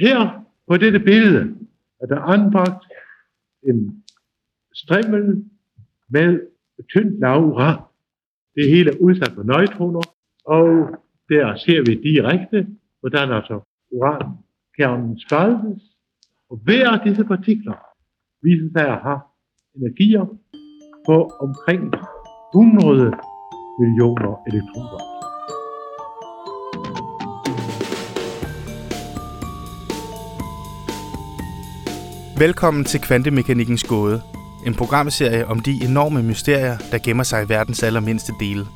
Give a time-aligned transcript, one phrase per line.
[0.00, 1.54] Her på dette billede
[2.00, 2.84] er der anbragt
[3.62, 4.04] en
[4.74, 5.44] strimmel
[6.08, 6.40] med
[6.92, 7.88] tyndt laura.
[8.54, 10.02] Det hele er udsat for neutroner,
[10.46, 10.66] og
[11.28, 12.66] der ser vi direkte,
[13.00, 13.60] hvordan altså
[13.90, 15.82] urankernen spaltes,
[16.50, 17.76] og hver af disse partikler
[18.42, 19.20] viser sig at have
[19.76, 20.24] energier
[21.06, 21.82] på omkring
[22.54, 23.14] 100
[23.80, 25.11] millioner elektroner.
[32.42, 34.22] Velkommen til Kvantemekanikkens gåde,
[34.66, 38.66] en programserie om de enorme mysterier, der gemmer sig i verdens allermindste dele.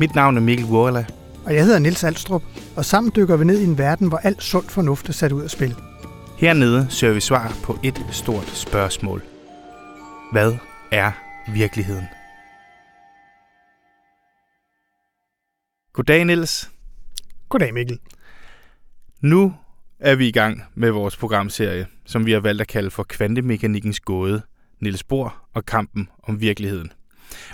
[0.00, 1.06] Mit navn er Mikkel Wurla.
[1.44, 2.42] Og jeg hedder Nils Alstrup,
[2.76, 5.42] og sammen dykker vi ned i en verden, hvor alt sund fornuft er sat ud
[5.42, 5.76] af spil.
[6.38, 9.22] Hernede søger vi svar på et stort spørgsmål.
[10.32, 10.56] Hvad
[10.90, 11.12] er
[11.52, 12.06] virkeligheden?
[15.92, 16.70] Goddag, Nils.
[17.48, 17.98] Goddag, Mikkel.
[19.20, 19.54] Nu
[20.00, 24.00] er vi i gang med vores programserie, som vi har valgt at kalde for Kvantemekanikkens
[24.00, 24.42] gåde,
[24.80, 26.92] Niels Bohr og kampen om virkeligheden.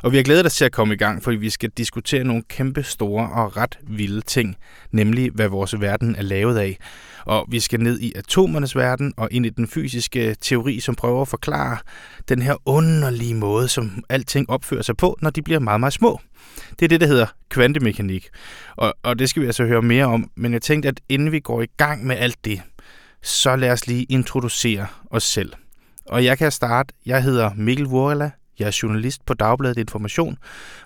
[0.03, 2.43] Og vi har glædet os til at komme i gang, fordi vi skal diskutere nogle
[2.49, 4.57] kæmpe store og ret vilde ting,
[4.93, 6.79] nemlig hvad vores verden er lavet af.
[7.27, 11.23] Og vi skal ned i atomernes verden og ind i den fysiske teori, som prøver
[11.23, 11.79] at forklare
[12.29, 16.21] den her underlige måde, som alting opfører sig på, når de bliver meget, meget små.
[16.71, 18.29] Det er det, der hedder kvantemekanik.
[18.77, 20.31] Og, og det skal vi altså høre mere om.
[20.37, 22.63] Men jeg tænkte, at inden vi går i gang med alt det,
[23.23, 25.53] så lad os lige introducere os selv.
[26.07, 26.95] Og jeg kan starte.
[27.07, 28.31] Jeg hedder Mikkel Vorela.
[28.59, 30.39] Jeg er journalist på Dagbladet Information,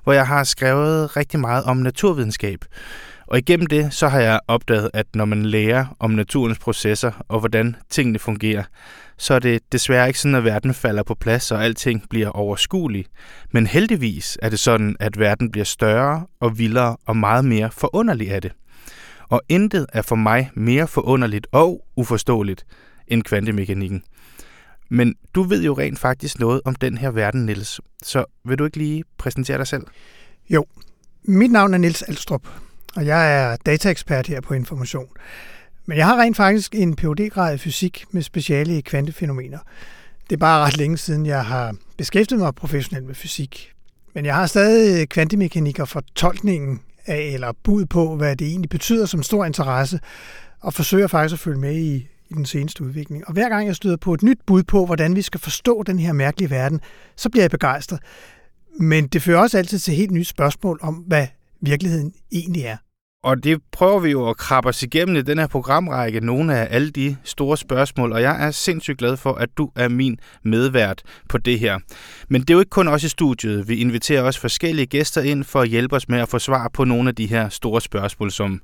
[0.04, 2.64] hvor jeg har skrevet rigtig meget om naturvidenskab.
[3.26, 7.40] Og igennem det, så har jeg opdaget, at når man lærer om naturens processer og
[7.40, 8.64] hvordan tingene fungerer,
[9.18, 13.06] så er det desværre ikke sådan, at verden falder på plads, og alting bliver overskuelig.
[13.52, 18.30] Men heldigvis er det sådan, at verden bliver større og vildere og meget mere forunderlig
[18.30, 18.52] af det.
[19.28, 22.66] Og intet er for mig mere forunderligt og uforståeligt
[23.08, 24.02] end kvantemekanikken.
[24.88, 27.80] Men du ved jo rent faktisk noget om den her verden, Niels.
[28.02, 29.86] Så vil du ikke lige præsentere dig selv?
[30.50, 30.66] Jo,
[31.24, 32.48] mit navn er Niels Alstrup,
[32.96, 35.08] og jeg er dataekspert her på Information.
[35.86, 39.58] Men jeg har rent faktisk en phd grad i fysik med speciale i kvantefænomener.
[40.30, 43.72] Det er bare ret længe siden, jeg har beskæftiget mig professionelt med fysik.
[44.14, 49.22] Men jeg har stadig kvantemekanik og fortolkningen eller bud på, hvad det egentlig betyder som
[49.22, 50.00] stor interesse,
[50.60, 51.94] og forsøger faktisk at følge med i,
[52.28, 53.26] i den seneste udvikling.
[53.26, 55.98] Og hver gang jeg støder på et nyt bud på, hvordan vi skal forstå den
[55.98, 56.80] her mærkelige verden,
[57.16, 58.00] så bliver jeg begejstret.
[58.80, 61.26] Men det fører også altid til helt nye spørgsmål om, hvad
[61.60, 62.76] virkeligheden egentlig er.
[63.24, 66.68] Og det prøver vi jo at krabbe os igennem i den her programrække, nogle af
[66.70, 71.02] alle de store spørgsmål, og jeg er sindssygt glad for, at du er min medvært
[71.28, 71.78] på det her.
[72.28, 73.68] Men det er jo ikke kun os i studiet.
[73.68, 76.84] Vi inviterer også forskellige gæster ind for at hjælpe os med at få svar på
[76.84, 78.60] nogle af de her store spørgsmål, som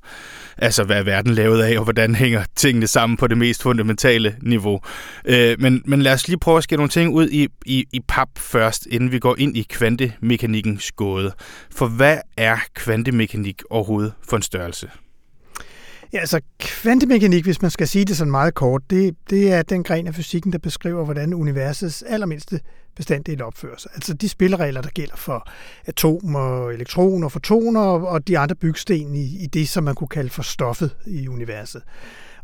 [0.57, 4.35] altså hvad er verden lavet af, og hvordan hænger tingene sammen på det mest fundamentale
[4.41, 4.79] niveau.
[5.25, 7.99] Øh, men, men lad os lige prøve at skære nogle ting ud i, i, i
[8.07, 11.31] pap først, inden vi går ind i kvantemekanikkens gåde.
[11.75, 14.89] For hvad er kvantemekanik overhovedet for en størrelse?
[16.13, 19.83] Ja, altså kvantemekanik, hvis man skal sige det sådan meget kort, det, det er den
[19.83, 22.59] gren af fysikken, der beskriver, hvordan universets allermindste
[22.95, 23.91] bestanddel opfører sig.
[23.93, 25.49] Altså de spilleregler, der gælder for
[25.85, 30.43] atomer, elektroner, fotoner og de andre bygsten i, i det, som man kunne kalde for
[30.43, 31.81] stoffet i universet.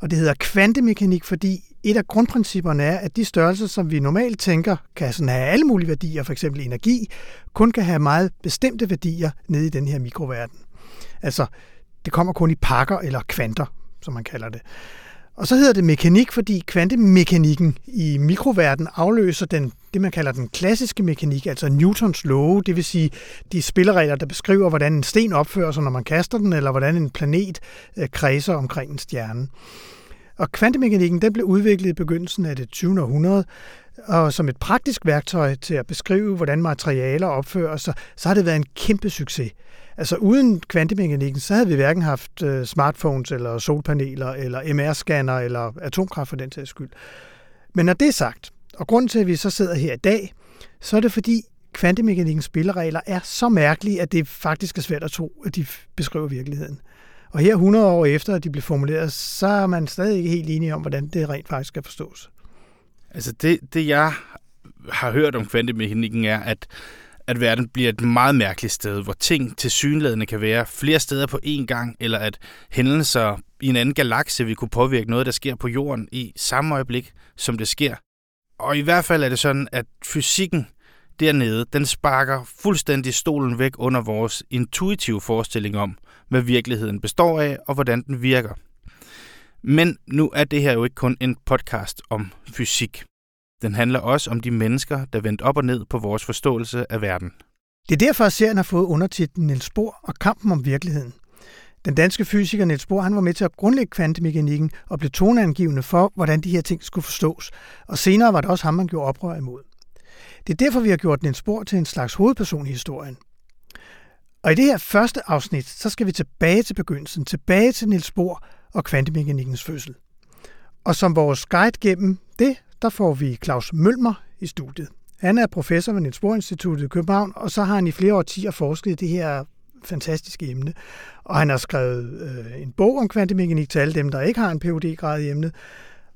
[0.02, 4.40] Og det hedder kvantemekanik, fordi et af grundprincipperne er, at de størrelser, som vi normalt
[4.40, 6.44] tænker, kan sådan have alle mulige værdier, f.eks.
[6.44, 7.12] energi,
[7.54, 10.58] kun kan have meget bestemte værdier nede i den her mikroverden.
[11.22, 11.46] Altså,
[12.06, 13.66] det kommer kun i pakker eller kvanter,
[14.02, 14.62] som man kalder det.
[15.38, 20.48] Og så hedder det mekanik, fordi kvantemekanikken i mikroverden afløser den, det, man kalder den
[20.48, 23.10] klassiske mekanik, altså Newtons love, det vil sige
[23.52, 26.96] de spilleregler, der beskriver, hvordan en sten opfører sig, når man kaster den, eller hvordan
[26.96, 27.60] en planet
[27.98, 29.48] øh, kredser omkring en stjerne.
[30.38, 33.02] Og kvantemekanikken den blev udviklet i begyndelsen af det 20.
[33.02, 33.46] århundrede,
[34.08, 38.46] og som et praktisk værktøj til at beskrive, hvordan materialer opfører sig, så har det
[38.46, 39.52] været en kæmpe succes.
[39.98, 45.72] Altså uden kvantemekanikken, så havde vi hverken haft øh, smartphones, eller solpaneler, eller MR-scanner, eller
[45.82, 46.90] atomkraft for den sags skyld.
[47.74, 50.34] Men når det er sagt, og grunden til, at vi så sidder her i dag,
[50.82, 51.42] så er det fordi
[51.74, 55.66] kvantemekanikkens spilleregler er så mærkelige, at det faktisk er svært at tro, at de
[55.96, 56.82] beskriver virkeligheden.
[57.32, 60.50] Og her 100 år efter, at de blev formuleret, så er man stadig ikke helt
[60.50, 62.30] enige om, hvordan det rent faktisk skal forstås.
[63.12, 64.14] Altså det, det jeg
[64.92, 66.68] har hørt om kvantemekanikken er, at
[67.28, 71.28] at verden bliver et meget mærkeligt sted, hvor ting til synlædende kan være flere steder
[71.28, 72.38] på én gang, eller at
[72.72, 76.76] hændelser i en anden galakse vil kunne påvirke noget, der sker på jorden i samme
[76.76, 77.96] øjeblik, som det sker.
[78.60, 80.68] Og i hvert fald er det sådan, at fysikken
[81.20, 85.98] dernede, den sparker fuldstændig stolen væk under vores intuitive forestilling om,
[86.30, 88.54] hvad virkeligheden består af og hvordan den virker.
[89.64, 93.04] Men nu er det her jo ikke kun en podcast om fysik.
[93.62, 97.02] Den handler også om de mennesker, der vendte op og ned på vores forståelse af
[97.02, 97.32] verden.
[97.90, 101.14] Det er derfor, at serien har fået undertitlen Niels Bohr og kampen om virkeligheden.
[101.86, 105.84] Den danske fysiker Niels Bohr han var med til at grundlægge kvantemekanikken og blev toneangivende
[105.84, 107.52] for, hvordan de her ting skulle forstås.
[107.88, 109.62] Og senere var det også ham, man gjorde oprør imod.
[110.48, 113.18] Det er derfor, vi har gjort Niels Bohr til en slags hovedperson i historien.
[114.44, 118.12] Og i det her første afsnit, så skal vi tilbage til begyndelsen, tilbage til Niels
[118.12, 118.44] Bohr
[118.74, 119.96] og kvantemekanikkens fødsel.
[120.84, 124.88] Og som vores guide gennem det, der får vi Claus Mølmer i studiet.
[125.20, 128.14] Han er professor ved Niels Bohr Instituttet i København, og så har han i flere
[128.14, 129.44] årtier forsket i det her
[129.84, 130.74] fantastiske emne.
[131.24, 134.52] Og han har skrevet øh, en bog om kvantemekanik til alle dem, der ikke har
[134.52, 135.56] en phd grad i emnet.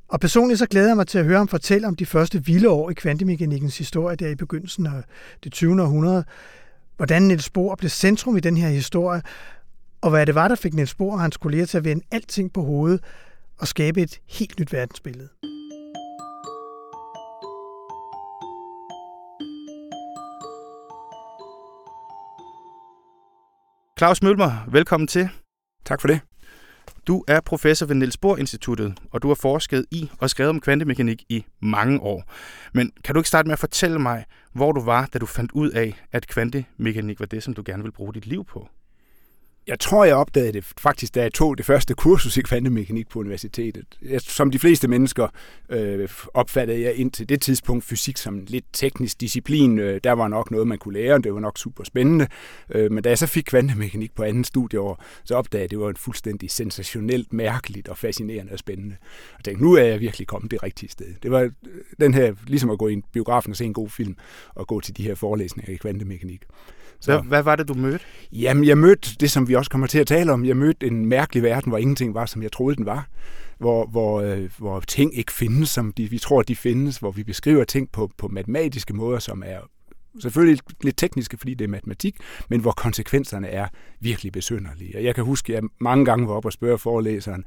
[0.08, 2.69] Og personligt så glæder jeg mig til at høre ham fortælle om de første vilde
[2.69, 5.04] år i kvantemekanikkens historie der i begyndelsen af
[5.44, 5.81] det 20.
[5.81, 6.24] århundrede.
[6.98, 9.22] Hvordan Niels Bohr blev centrum i den her historie,
[10.02, 12.54] og hvad det var, der fik Niels Bohr og hans kolleger til at vende alting
[12.54, 13.04] på hovedet
[13.58, 15.30] og skabe et helt nyt verdensbillede.
[24.01, 25.30] Claus Mølmer, velkommen til.
[25.86, 26.19] Tak for det.
[27.07, 30.59] Du er professor ved Niels Bohr Instituttet, og du har forsket i og skrevet om
[30.59, 32.24] kvantemekanik i mange år.
[32.74, 35.51] Men kan du ikke starte med at fortælle mig, hvor du var, da du fandt
[35.51, 38.69] ud af, at kvantemekanik var det, som du gerne vil bruge dit liv på?
[39.68, 43.19] Jeg tror, jeg opdagede det faktisk, da jeg tog det første kursus i kvantemekanik på
[43.19, 43.86] universitetet.
[44.02, 45.28] Jeg, som de fleste mennesker
[45.69, 49.80] øh, opfattede jeg indtil det tidspunkt fysik som en lidt teknisk disciplin.
[49.80, 52.28] Øh, der var nok noget, man kunne lære, og det var nok super spændende.
[52.69, 55.80] Øh, men da jeg så fik kvantemekanik på anden studieår, så opdagede jeg, at det
[55.80, 58.96] var en fuldstændig sensationelt, mærkeligt og fascinerende og spændende.
[59.38, 61.08] Og tænkte, nu er jeg virkelig kommet det rigtige sted.
[61.24, 61.50] Det var
[62.00, 64.16] den her, ligesom at gå i biografen og se en god film,
[64.56, 66.42] og gå til de her forelæsninger i kvantemekanik.
[67.02, 67.12] Så.
[67.12, 68.06] Hvad, hvad var det, du mødte?
[68.31, 70.45] Jamen, jeg mødte det, som vi også kommer til at tale om.
[70.45, 73.07] Jeg mødte en mærkelig verden, hvor ingenting var, som jeg troede, den var.
[73.57, 76.98] Hvor, hvor, øh, hvor ting ikke findes, som de, vi tror, de findes.
[76.98, 79.59] Hvor vi beskriver ting på, på matematiske måder, som er
[80.19, 82.15] selvfølgelig lidt tekniske, fordi det er matematik,
[82.50, 83.68] men hvor konsekvenserne er
[84.00, 84.98] virkelig besynderlige.
[84.98, 87.44] Og jeg kan huske, at jeg mange gange var oppe og spørge forelæseren,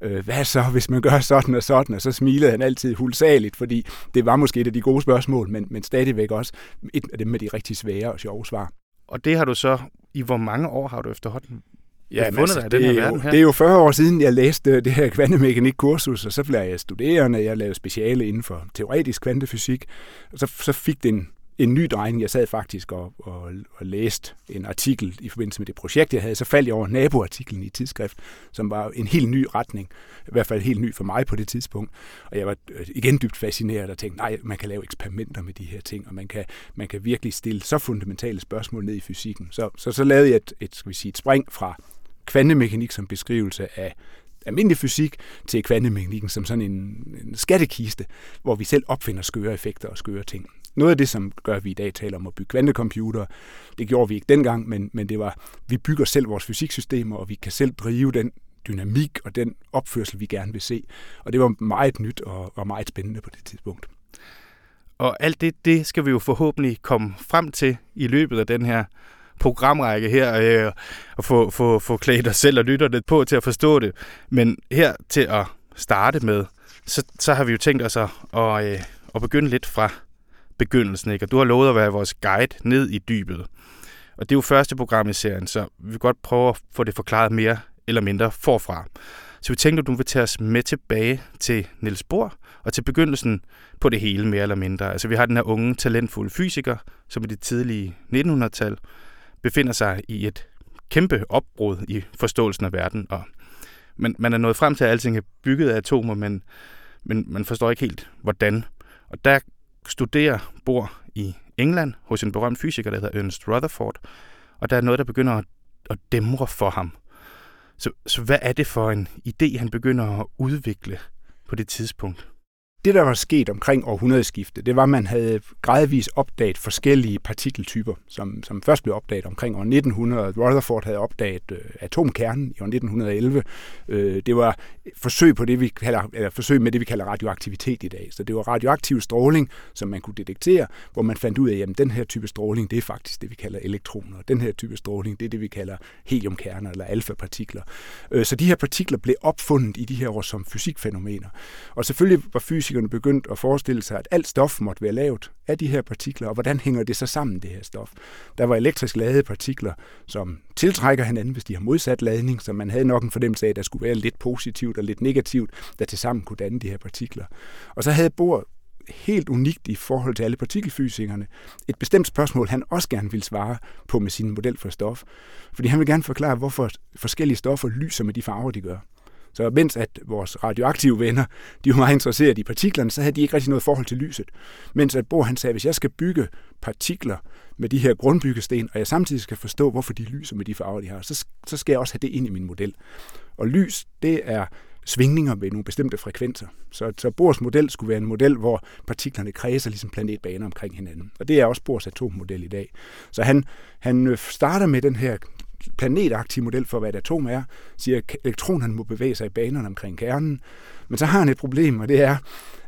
[0.00, 3.56] øh, hvad så, hvis man gør sådan og sådan, og så smilede han altid hulsageligt,
[3.56, 6.52] fordi det var måske et af de gode spørgsmål, men, men stadigvæk også
[6.94, 8.72] et af dem med de rigtig svære og sjove svar.
[9.08, 9.78] Og det har du så,
[10.14, 11.62] i hvor mange år har du efterhånden
[12.10, 13.30] Ja, fundet altså, det, den her er jo, her?
[13.30, 16.80] det er jo 40 år siden, jeg læste det her kvantemekanik-kursus, og så blev jeg
[16.80, 17.44] studerende.
[17.44, 19.84] Jeg lavede speciale inden for teoretisk kvantefysik,
[20.32, 22.22] og så, så fik det en en ny drejning.
[22.22, 26.22] Jeg sad faktisk og, og, og læste en artikel i forbindelse med det projekt, jeg
[26.22, 26.34] havde.
[26.34, 28.18] Så faldt jeg over naboartiklen i tidsskrift,
[28.52, 29.88] som var en helt ny retning.
[30.26, 31.90] I hvert fald helt ny for mig på det tidspunkt.
[32.30, 35.52] Og jeg var øh, igen dybt fascineret og tænkte, nej, man kan lave eksperimenter med
[35.52, 36.44] de her ting, og man kan,
[36.74, 39.48] man kan virkelig stille så fundamentale spørgsmål ned i fysikken.
[39.50, 41.76] Så, så, så lavede jeg et, et, skal vi sige, et spring fra
[42.26, 43.94] kvantemekanik som beskrivelse af
[44.46, 45.16] almindelig fysik
[45.46, 46.72] til kvantemekanikken som sådan en,
[47.24, 48.04] en skattekiste,
[48.42, 50.46] hvor vi selv opfinder skøre effekter og skøre ting.
[50.76, 53.26] Noget af det, som gør, at vi i dag taler om at bygge kvantecomputere,
[53.78, 55.38] det gjorde vi ikke dengang, men, men det var,
[55.68, 58.32] vi bygger selv vores fysiksystemer, og vi kan selv drive den
[58.68, 60.82] dynamik og den opførsel, vi gerne vil se.
[61.24, 63.86] Og det var meget nyt og, og meget spændende på det tidspunkt.
[64.98, 68.66] Og alt det, det skal vi jo forhåbentlig komme frem til i løbet af den
[68.66, 68.84] her
[69.40, 70.72] programrække her, øh,
[71.16, 73.92] og få, få, få klædt os selv og lytterne på til at forstå det.
[74.30, 76.44] Men her til at starte med,
[76.86, 78.80] så, så har vi jo tænkt os at, at, øh,
[79.14, 79.90] at begynde lidt fra
[80.58, 81.24] begyndelsen, ikke?
[81.24, 83.46] og du har lovet at være vores guide ned i dybet.
[84.16, 86.84] Og det er jo første program i serien, så vi vil godt prøve at få
[86.84, 88.86] det forklaret mere eller mindre forfra.
[89.40, 92.82] Så vi tænkte, at du vil tage os med tilbage til Niels Bohr og til
[92.82, 93.40] begyndelsen
[93.80, 94.92] på det hele mere eller mindre.
[94.92, 96.76] Altså vi har den her unge, talentfulde fysiker,
[97.08, 98.78] som i det tidlige 1900-tal
[99.42, 100.46] befinder sig i et
[100.90, 103.06] kæmpe opbrud i forståelsen af verden.
[103.10, 103.22] Og
[103.96, 106.42] man, man er nået frem til, at alting er bygget af atomer, men,
[107.04, 108.64] men man forstår ikke helt, hvordan.
[109.08, 109.38] Og der
[109.88, 113.98] studerer bor i England hos en berømt fysiker, der hedder Ernest Rutherford,
[114.58, 115.44] og der er noget, der begynder at,
[115.90, 116.96] at dæmre for ham.
[117.78, 120.98] Så, så hvad er det for en idé, han begynder at udvikle
[121.48, 122.28] på det tidspunkt?
[122.86, 127.94] Det, der var sket omkring århundredeskiftet, det var, at man havde gradvist opdaget forskellige partikeltyper,
[128.08, 130.32] som, som først blev opdaget omkring år 1900.
[130.36, 133.42] Rutherford havde opdaget øh, atomkernen i år 1911.
[133.88, 134.58] Øh, det var
[134.96, 138.08] forsøg, på det, vi kalder, eller forsøg med det, vi kalder radioaktivitet i dag.
[138.10, 141.78] Så det var radioaktiv stråling, som man kunne detektere, hvor man fandt ud af, at
[141.78, 144.16] den her type stråling, det er faktisk det, vi kalder elektroner.
[144.28, 147.62] Den her type stråling, det er det, vi kalder heliumkerner eller alfapartikler.
[148.10, 151.28] Øh, så de her partikler blev opfundet i de her år som fysikfænomener.
[151.74, 155.30] Og selvfølgelig var fysik fysikerne begyndt at forestille sig, at alt stof måtte være lavet
[155.46, 157.92] af de her partikler, og hvordan hænger det så sammen, det her stof.
[158.38, 159.74] Der var elektrisk ladede partikler,
[160.06, 163.50] som tiltrækker hinanden, hvis de har modsat ladning, så man havde nok en fornemmelse af,
[163.50, 166.78] at der skulle være lidt positivt og lidt negativt, der tilsammen kunne danne de her
[166.78, 167.24] partikler.
[167.76, 168.44] Og så havde Bohr
[168.88, 171.26] helt unikt i forhold til alle partikelfysikerne.
[171.68, 173.56] Et bestemt spørgsmål, han også gerne ville svare
[173.88, 175.02] på med sin model for stof.
[175.52, 178.78] Fordi han vil gerne forklare, hvorfor forskellige stoffer lyser med de farver, de gør.
[179.36, 181.24] Så mens at vores radioaktive venner,
[181.64, 184.30] de var meget interesseret i partiklerne, så havde de ikke rigtig noget forhold til lyset.
[184.74, 186.28] Mens at Bohr han sagde, hvis jeg skal bygge
[186.60, 187.16] partikler
[187.56, 190.80] med de her grundbyggesten, og jeg samtidig skal forstå, hvorfor de lyser med de farver,
[190.80, 192.74] de har, så, så skal jeg også have det ind i min model.
[193.36, 194.46] Og lys, det er
[194.86, 196.46] svingninger med nogle bestemte frekvenser.
[196.70, 201.12] Så, så Bohrs model skulle være en model, hvor partiklerne kredser ligesom planetbaner omkring hinanden.
[201.20, 202.72] Og det er også Bohrs atommodel i dag.
[203.10, 203.44] Så han,
[203.78, 205.16] han øh, starter med den her
[205.78, 207.42] planetagtig model for, hvad et atom er,
[207.76, 210.40] siger, at elektronerne må bevæge sig i banerne omkring kernen.
[210.88, 212.16] Men så har han et problem, og det er,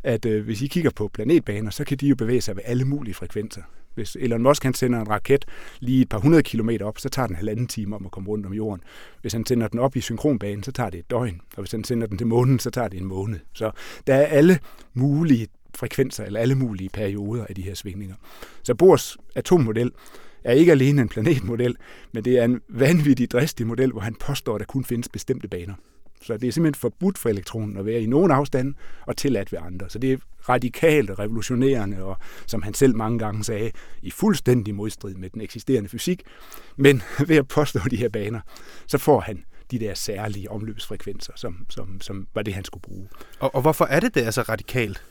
[0.02, 2.84] at øh, hvis I kigger på planetbaner, så kan de jo bevæge sig ved alle
[2.84, 3.62] mulige frekvenser.
[3.94, 5.44] Hvis Elon Musk han sender en raket
[5.80, 8.46] lige et par hundrede kilometer op, så tager den halvanden time om at komme rundt
[8.46, 8.82] om jorden.
[9.20, 11.40] Hvis han sender den op i synkronbanen, så tager det et døgn.
[11.56, 13.38] Og hvis han sender den til månen, så tager det en måned.
[13.52, 13.70] Så
[14.06, 14.58] der er alle
[14.94, 18.16] mulige frekvenser, eller alle mulige perioder af de her svingninger.
[18.62, 19.92] Så Bohrs atommodel
[20.44, 21.76] er ikke alene en planetmodel,
[22.12, 25.48] men det er en vanvittig dristig model, hvor han påstår, at der kun findes bestemte
[25.48, 25.74] baner.
[26.22, 28.74] Så det er simpelthen forbudt for elektronen at være i nogen afstand
[29.06, 29.90] og tilladt ved andre.
[29.90, 30.16] Så det er
[30.48, 32.16] radikalt revolutionerende, og
[32.46, 33.70] som han selv mange gange sagde,
[34.02, 36.22] i fuldstændig modstrid med den eksisterende fysik.
[36.76, 38.40] Men ved at påstå de her baner,
[38.86, 43.08] så får han de der særlige omløbsfrekvenser, som, som, som var det, han skulle bruge.
[43.40, 45.02] Og, og hvorfor er det det er så radikalt?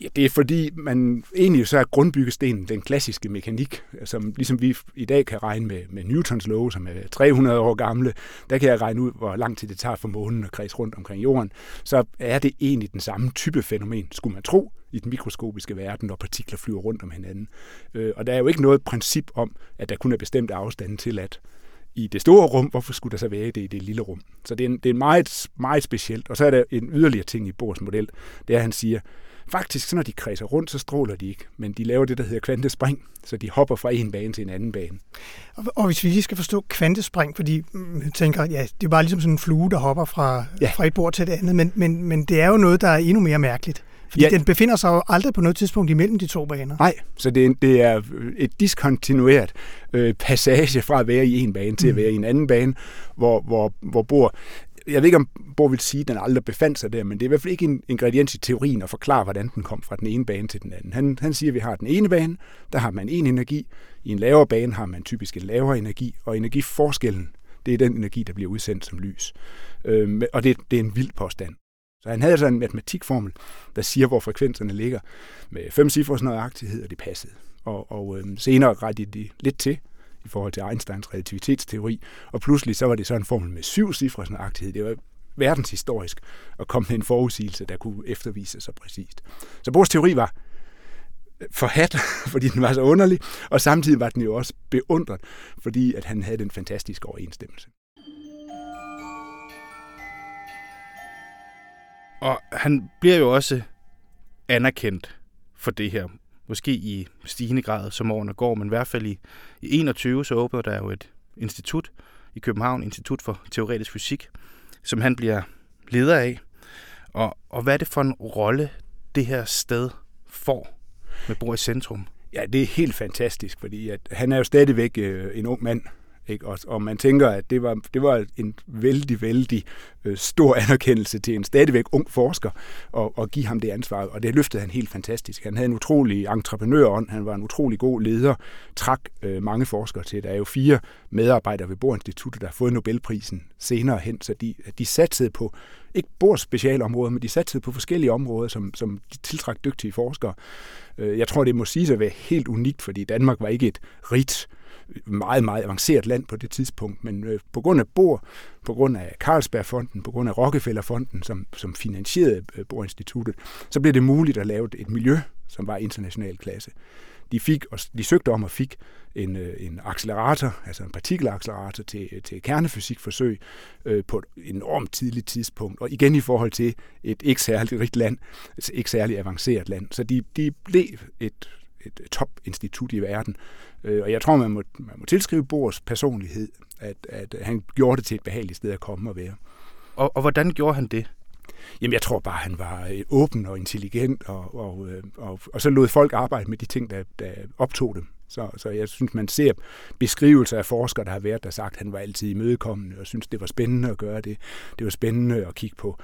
[0.00, 4.76] Ja, det er fordi, man egentlig så er grundbyggestenen den klassiske mekanik, som ligesom vi
[4.94, 8.12] i dag kan regne med, med Newtons love, som er 300 år gamle,
[8.50, 10.94] der kan jeg regne ud, hvor lang tid det tager for månen at kredse rundt
[10.94, 11.52] omkring jorden,
[11.84, 16.06] så er det egentlig den samme type fænomen, skulle man tro, i den mikroskopiske verden,
[16.06, 17.48] når partikler flyver rundt om hinanden.
[17.94, 20.96] Øh, og der er jo ikke noget princip om, at der kun er bestemte afstande
[20.96, 21.40] til at
[21.94, 24.20] i det store rum, hvorfor skulle der så være det i det lille rum?
[24.44, 26.30] Så det er, en, det er meget, meget specielt.
[26.30, 28.08] Og så er der en yderligere ting i Bohrs model,
[28.48, 29.00] det er, at han siger,
[29.50, 32.24] Faktisk, så når de kredser rundt, så stråler de ikke, men de laver det, der
[32.24, 34.98] hedder kvantespring, så de hopper fra en bane til en anden bane.
[35.54, 38.88] Og, og hvis vi lige skal forstå kvantespring, fordi mm, jeg tænker, ja, det er
[38.88, 40.70] bare ligesom sådan en flue, der hopper fra, ja.
[40.76, 42.96] fra et bord til det andet, men, men, men det er jo noget, der er
[42.96, 43.84] endnu mere mærkeligt.
[44.10, 44.30] Fordi ja.
[44.30, 46.76] den befinder sig jo aldrig på noget tidspunkt imellem de to baner.
[46.78, 48.02] Nej, så det, det er
[48.36, 49.52] et diskontinuert
[49.92, 52.00] øh, passage fra at være i en bane til at mm.
[52.00, 52.74] være i en anden bane,
[53.16, 54.34] hvor, hvor, hvor bor
[54.86, 57.26] jeg ved ikke, om Bohr vil sige, at den aldrig befandt sig der, men det
[57.26, 59.96] er i hvert fald ikke en ingrediens i teorien at forklare, hvordan den kom fra
[59.96, 60.92] den ene bane til den anden.
[60.92, 62.36] Han, han siger, at vi har den ene bane,
[62.72, 63.66] der har man en energi.
[64.04, 67.30] I en lavere bane har man typisk en lavere energi, og energiforskellen,
[67.66, 69.32] det er den energi, der bliver udsendt som lys.
[69.84, 71.54] Øhm, og det, det er en vild påstand.
[72.02, 73.32] Så han havde altså en matematikformel,
[73.76, 75.00] der siger, hvor frekvenserne ligger
[75.50, 77.32] med fem cifres nøjagtighed, og det passede.
[77.64, 79.78] Og, og øhm, senere rettede de lidt til,
[80.24, 82.00] i forhold til Einsteins relativitetsteori,
[82.32, 84.72] og pludselig så var det så en formel med syv cifres nøjagtighed.
[84.72, 84.94] Det var
[85.36, 86.20] verdenshistorisk
[86.58, 89.22] at komme med en forudsigelse, der kunne eftervise så præcist.
[89.62, 90.34] Så Bohrs teori var
[91.50, 91.96] forhat,
[92.32, 93.18] fordi den var så underlig,
[93.50, 95.20] og samtidig var den jo også beundret,
[95.58, 97.68] fordi at han havde den fantastiske overensstemmelse.
[102.20, 103.62] Og han bliver jo også
[104.48, 105.20] anerkendt
[105.56, 106.08] for det her
[106.50, 109.18] måske i stigende grad, som årene går, men i hvert fald i,
[109.62, 111.90] i 21, så åbner der jo et institut
[112.34, 114.28] i København, Institut for Teoretisk Fysik,
[114.82, 115.42] som han bliver
[115.88, 116.40] leder af.
[117.12, 118.70] Og, og hvad er det for en rolle,
[119.14, 119.90] det her sted
[120.28, 120.80] får
[121.28, 122.06] med Bor i centrum?
[122.32, 125.82] Ja, det er helt fantastisk, fordi at han er jo stadigvæk øh, en ung mand,
[126.32, 126.46] ikke?
[126.46, 129.64] Og, og man tænker, at det var, det var en vældig, vældig
[130.04, 132.50] øh, stor anerkendelse til en stadigvæk ung forsker
[132.92, 134.04] og, at give ham det ansvar.
[134.04, 135.44] Og det løftede han helt fantastisk.
[135.44, 138.34] Han havde en utrolig entreprenørånd, han var en utrolig god leder,
[138.76, 140.22] trak øh, mange forskere til.
[140.22, 140.78] Der er jo fire
[141.10, 145.54] medarbejdere ved Bohr-instituttet, der har fået Nobelprisen senere hen, så de, de satsede på
[145.94, 150.34] ikke Bohrs specialområder, men de satsede på forskellige områder, som, som de tiltrak dygtige forskere.
[150.98, 153.80] Øh, jeg tror, det må sige at være helt unikt, fordi Danmark var ikke et
[154.12, 154.48] rigt
[155.04, 158.24] meget, meget avanceret land på det tidspunkt, men øh, på grund af Bor,
[158.64, 163.34] på grund af Carlsbergfonden, på grund af Rockefellerfonden, som, som finansierede øh, Bohr-instituttet,
[163.70, 165.18] så blev det muligt at lave et miljø,
[165.48, 166.70] som var international klasse.
[167.32, 168.76] De, fik, og de søgte om og fik
[169.14, 173.40] en, øh, en accelerator, altså en partikelaccelerator til, øh, til kernefysikforsøg
[173.84, 177.96] øh, på et enormt tidligt tidspunkt, og igen i forhold til et ikke særligt rigt
[177.96, 178.18] land,
[178.58, 179.86] et ikke særligt avanceret land.
[179.90, 181.50] Så de, de blev et,
[181.86, 183.36] et topinstitut i verden,
[183.84, 186.48] Øh, og jeg tror, man må, man må tilskrive Bors personlighed,
[186.80, 189.34] at, at han gjorde det til et behageligt sted at komme og være.
[189.96, 191.10] Og, og hvordan gjorde han det?
[191.80, 195.60] Jamen, jeg tror bare, han var øh, åben og intelligent, og, og, øh, og, og
[195.60, 198.06] så lod folk arbejde med de ting, der, der optog dem.
[198.28, 199.52] Så, så jeg synes, man ser
[199.98, 203.26] beskrivelser af forskere, der har været, der sagt, at han var altid imødekommende, og synes,
[203.26, 204.38] det var spændende at gøre det.
[204.78, 205.98] Det var spændende at kigge på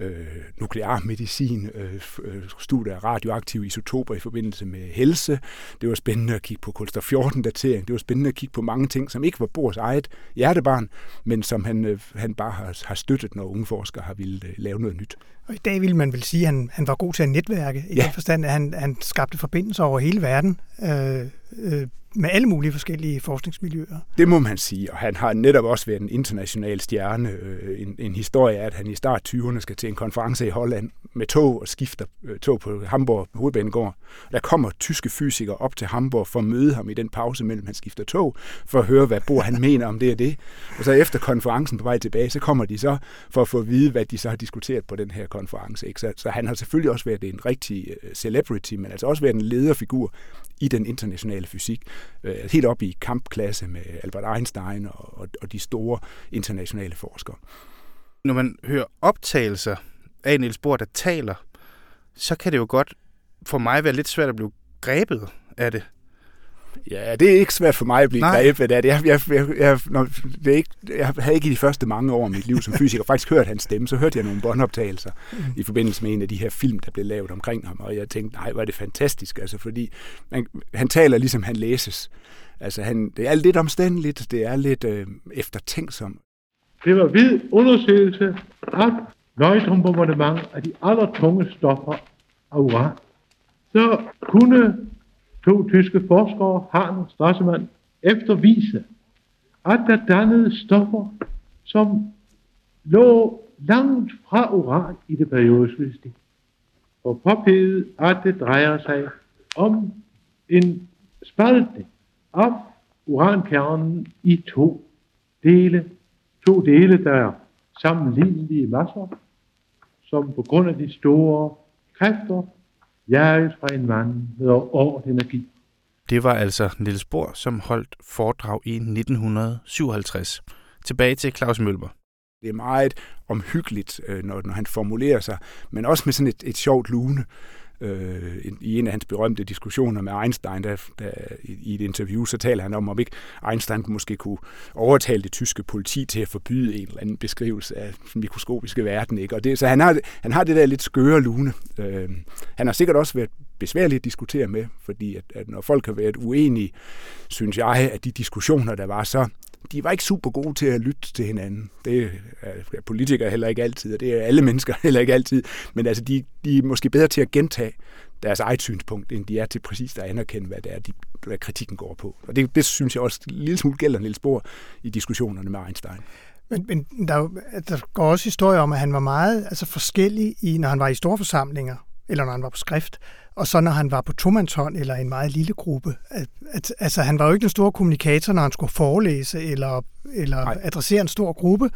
[0.00, 0.26] øh,
[0.60, 5.38] nuklear medicin, øh, øh, studier af radioaktive isotoper i forbindelse med helse.
[5.80, 7.86] Det var spændende at kigge på kulstof 14-datering.
[7.86, 10.88] Det var spændende at kigge på mange ting, som ikke var Bohrs eget hjertebarn,
[11.24, 14.54] men som han, øh, han bare har, har støttet, når unge forskere har ville øh,
[14.56, 15.16] lave noget nyt.
[15.48, 17.84] Og i dag vil man vel sige, at han, han var god til at netværke,
[17.90, 18.02] i ja.
[18.02, 20.60] den forstand, at han, han skabte forbindelser over hele verden.
[20.82, 21.26] Øh,
[21.58, 23.98] øh, med alle mulige forskellige forskningsmiljøer.
[24.18, 27.30] Det må man sige, og han har netop også været en international stjerne.
[27.30, 30.50] Øh, en, en historie er, at han i start 20'erne skal til en konference i
[30.50, 33.94] Holland med tog og skifter øh, tog på Hamburg Hovedbanegård.
[34.32, 37.66] Der kommer tyske fysikere op til Hamburg for at møde ham i den pause mellem
[37.66, 38.36] han skifter tog,
[38.66, 40.36] for at høre, hvad Bohr han mener om det og det.
[40.78, 42.96] Og så efter konferencen på vej tilbage, så kommer de så
[43.30, 45.88] for at få at vide, hvad de så har diskuteret på den her konference.
[45.88, 46.00] Ikke?
[46.00, 49.34] Så, så han har selvfølgelig også været en rigtig øh, celebrity, men altså også været
[49.34, 50.12] en lederfigur
[50.60, 51.82] i den internationale fysik.
[52.24, 55.98] Øh, helt op i kampklasse med Albert Einstein og, og, og de store
[56.32, 57.36] internationale forskere.
[58.24, 59.76] Når man hører optagelser
[60.24, 61.34] af Niels Bohr, der taler,
[62.14, 62.94] så kan det jo godt
[63.46, 65.82] for mig være lidt svært at blive grebet af det.
[66.90, 68.42] Ja, det er ikke svært for mig at blive Nej.
[68.42, 68.88] grebet af det.
[68.88, 70.06] Jeg, jeg, jeg, jeg, når,
[70.44, 72.74] det er ikke, jeg havde ikke i de første mange år af mit liv som
[72.74, 73.88] fysiker faktisk hørt hans stemme.
[73.88, 75.38] Så hørte jeg nogle båndoptagelser mm.
[75.56, 77.76] i forbindelse med en af de her film, der blev lavet omkring ham.
[77.80, 79.38] Og jeg tænkte, nej, hvor er det fantastisk.
[79.38, 79.90] Altså, fordi
[80.30, 82.10] man, han taler ligesom han læses.
[82.60, 86.18] Altså, han, det er lidt omstændeligt, det er lidt øh, eftertænksom.
[86.84, 88.90] Det var vid undersøgelse af
[89.36, 91.92] nøjtronbombardement af de allertunge stoffer
[92.52, 92.92] af uran.
[93.72, 94.76] Så kunne
[95.44, 97.68] to tyske forskere, Hahn og Strassemann,
[98.02, 98.84] eftervise,
[99.64, 101.14] at der dannede stoffer,
[101.64, 102.12] som
[102.84, 106.12] lå langt fra uran i det periodiske system.
[107.04, 109.08] Og påpegede, at det drejer sig
[109.56, 109.92] om
[110.48, 110.88] en
[111.22, 111.88] spaltning
[112.34, 112.52] af
[113.06, 114.84] urankernen i to
[115.42, 115.90] dele.
[116.46, 117.32] To dele, der er
[117.82, 119.16] sammenlignelige masser,
[120.02, 121.54] som på grund af de store
[121.98, 122.42] kræfter
[123.10, 125.48] jaget fra en mand med over energi.
[126.10, 130.42] Det var altså Niels Bohr, som holdt foredrag i 1957.
[130.84, 131.88] Tilbage til Claus Mølber.
[132.42, 132.94] Det er meget
[133.28, 135.38] omhyggeligt, øh, når, når han formulerer sig,
[135.70, 137.24] men også med sådan et, et sjovt lune
[137.80, 141.10] øh, i en af hans berømte diskussioner med Einstein, der, der,
[141.44, 143.10] i et interview, så taler han om, om ikke
[143.50, 144.38] Einstein måske kunne
[144.74, 149.18] overtale det tyske politi til at forbyde en eller anden beskrivelse af den mikroskopiske verden.
[149.18, 149.34] Ikke?
[149.34, 151.52] Og det, så han har, han har det der lidt skøre lune.
[151.78, 152.08] Øh,
[152.54, 155.92] han har sikkert også været besværligt at diskutere med, fordi at, at når folk har
[155.92, 156.72] været uenige,
[157.28, 159.28] synes jeg, at de diskussioner, der var, så
[159.72, 161.70] de var ikke super gode til at lytte til hinanden.
[161.84, 162.10] Det
[162.42, 165.42] er politikere heller ikke altid, og det er alle mennesker heller ikke altid.
[165.74, 167.72] Men altså, de, de er måske bedre til at gentage
[168.22, 170.92] deres eget synspunkt, end de er til præcis at anerkende, hvad det er, de,
[171.26, 172.16] hvad kritikken går på.
[172.28, 174.42] Og det, det synes jeg også en lille smule gælder Niels Bohr
[174.82, 175.98] i diskussionerne med Einstein.
[176.50, 177.28] Men, men der,
[177.68, 180.88] der går også historier om, at han var meget altså forskellig, i, når han var
[180.88, 181.76] i store forsamlinger,
[182.10, 182.98] eller når han var på skrift,
[183.36, 185.94] og så når han var på tomandshånd eller en meget lille gruppe.
[186.10, 189.84] At, at, altså han var jo ikke den store kommunikator, når han skulle forelæse eller,
[190.14, 191.70] eller adressere en stor gruppe.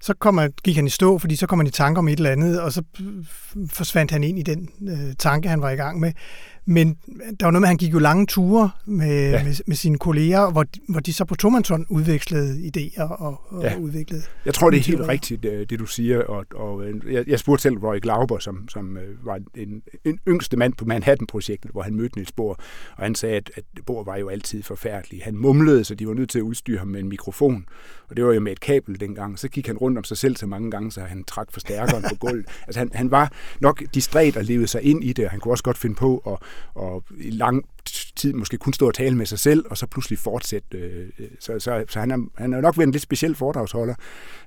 [0.00, 2.16] Så kom han, gik han i stå, fordi så kom han i tanke om et
[2.16, 2.82] eller andet, og så
[3.70, 6.12] forsvandt han ind i den øh, tanke, han var i gang med.
[6.64, 6.96] Men
[7.40, 9.44] der var noget med, at han gik jo lange ture med, ja.
[9.44, 13.76] med, med sine kolleger, hvor, hvor de så på Tomanton udvekslede idéer og, og ja.
[13.76, 14.22] udviklede...
[14.46, 16.22] Jeg tror, det er helt rigtigt, øh, det du siger.
[16.22, 20.18] Og, og øh, jeg, jeg spurgte selv Roy Glauber, som, som øh, var en, en
[20.28, 22.60] yngste mand på Manhattan-projektet, hvor han mødte Niels Bohr,
[22.96, 25.20] og han sagde, at, at Bohr var jo altid forfærdelig.
[25.24, 27.66] Han mumlede, så de var nødt til at udstyre ham med en mikrofon,
[28.08, 29.38] og det var jo med et kabel dengang.
[29.38, 32.14] Så gik han rundt om sig selv så mange gange, så han trak forstærkeren på
[32.14, 32.46] gulvet.
[32.66, 35.52] Altså han, han var nok distræt og levede sig ind i det, og han kunne
[35.52, 37.64] også godt finde på at og i lang
[38.16, 40.78] tid måske kun stå og tale med sig selv, og så pludselig fortsætte.
[40.78, 43.94] Øh, øh, så, så, så han, er, han er nok været en lidt speciel foredragsholder,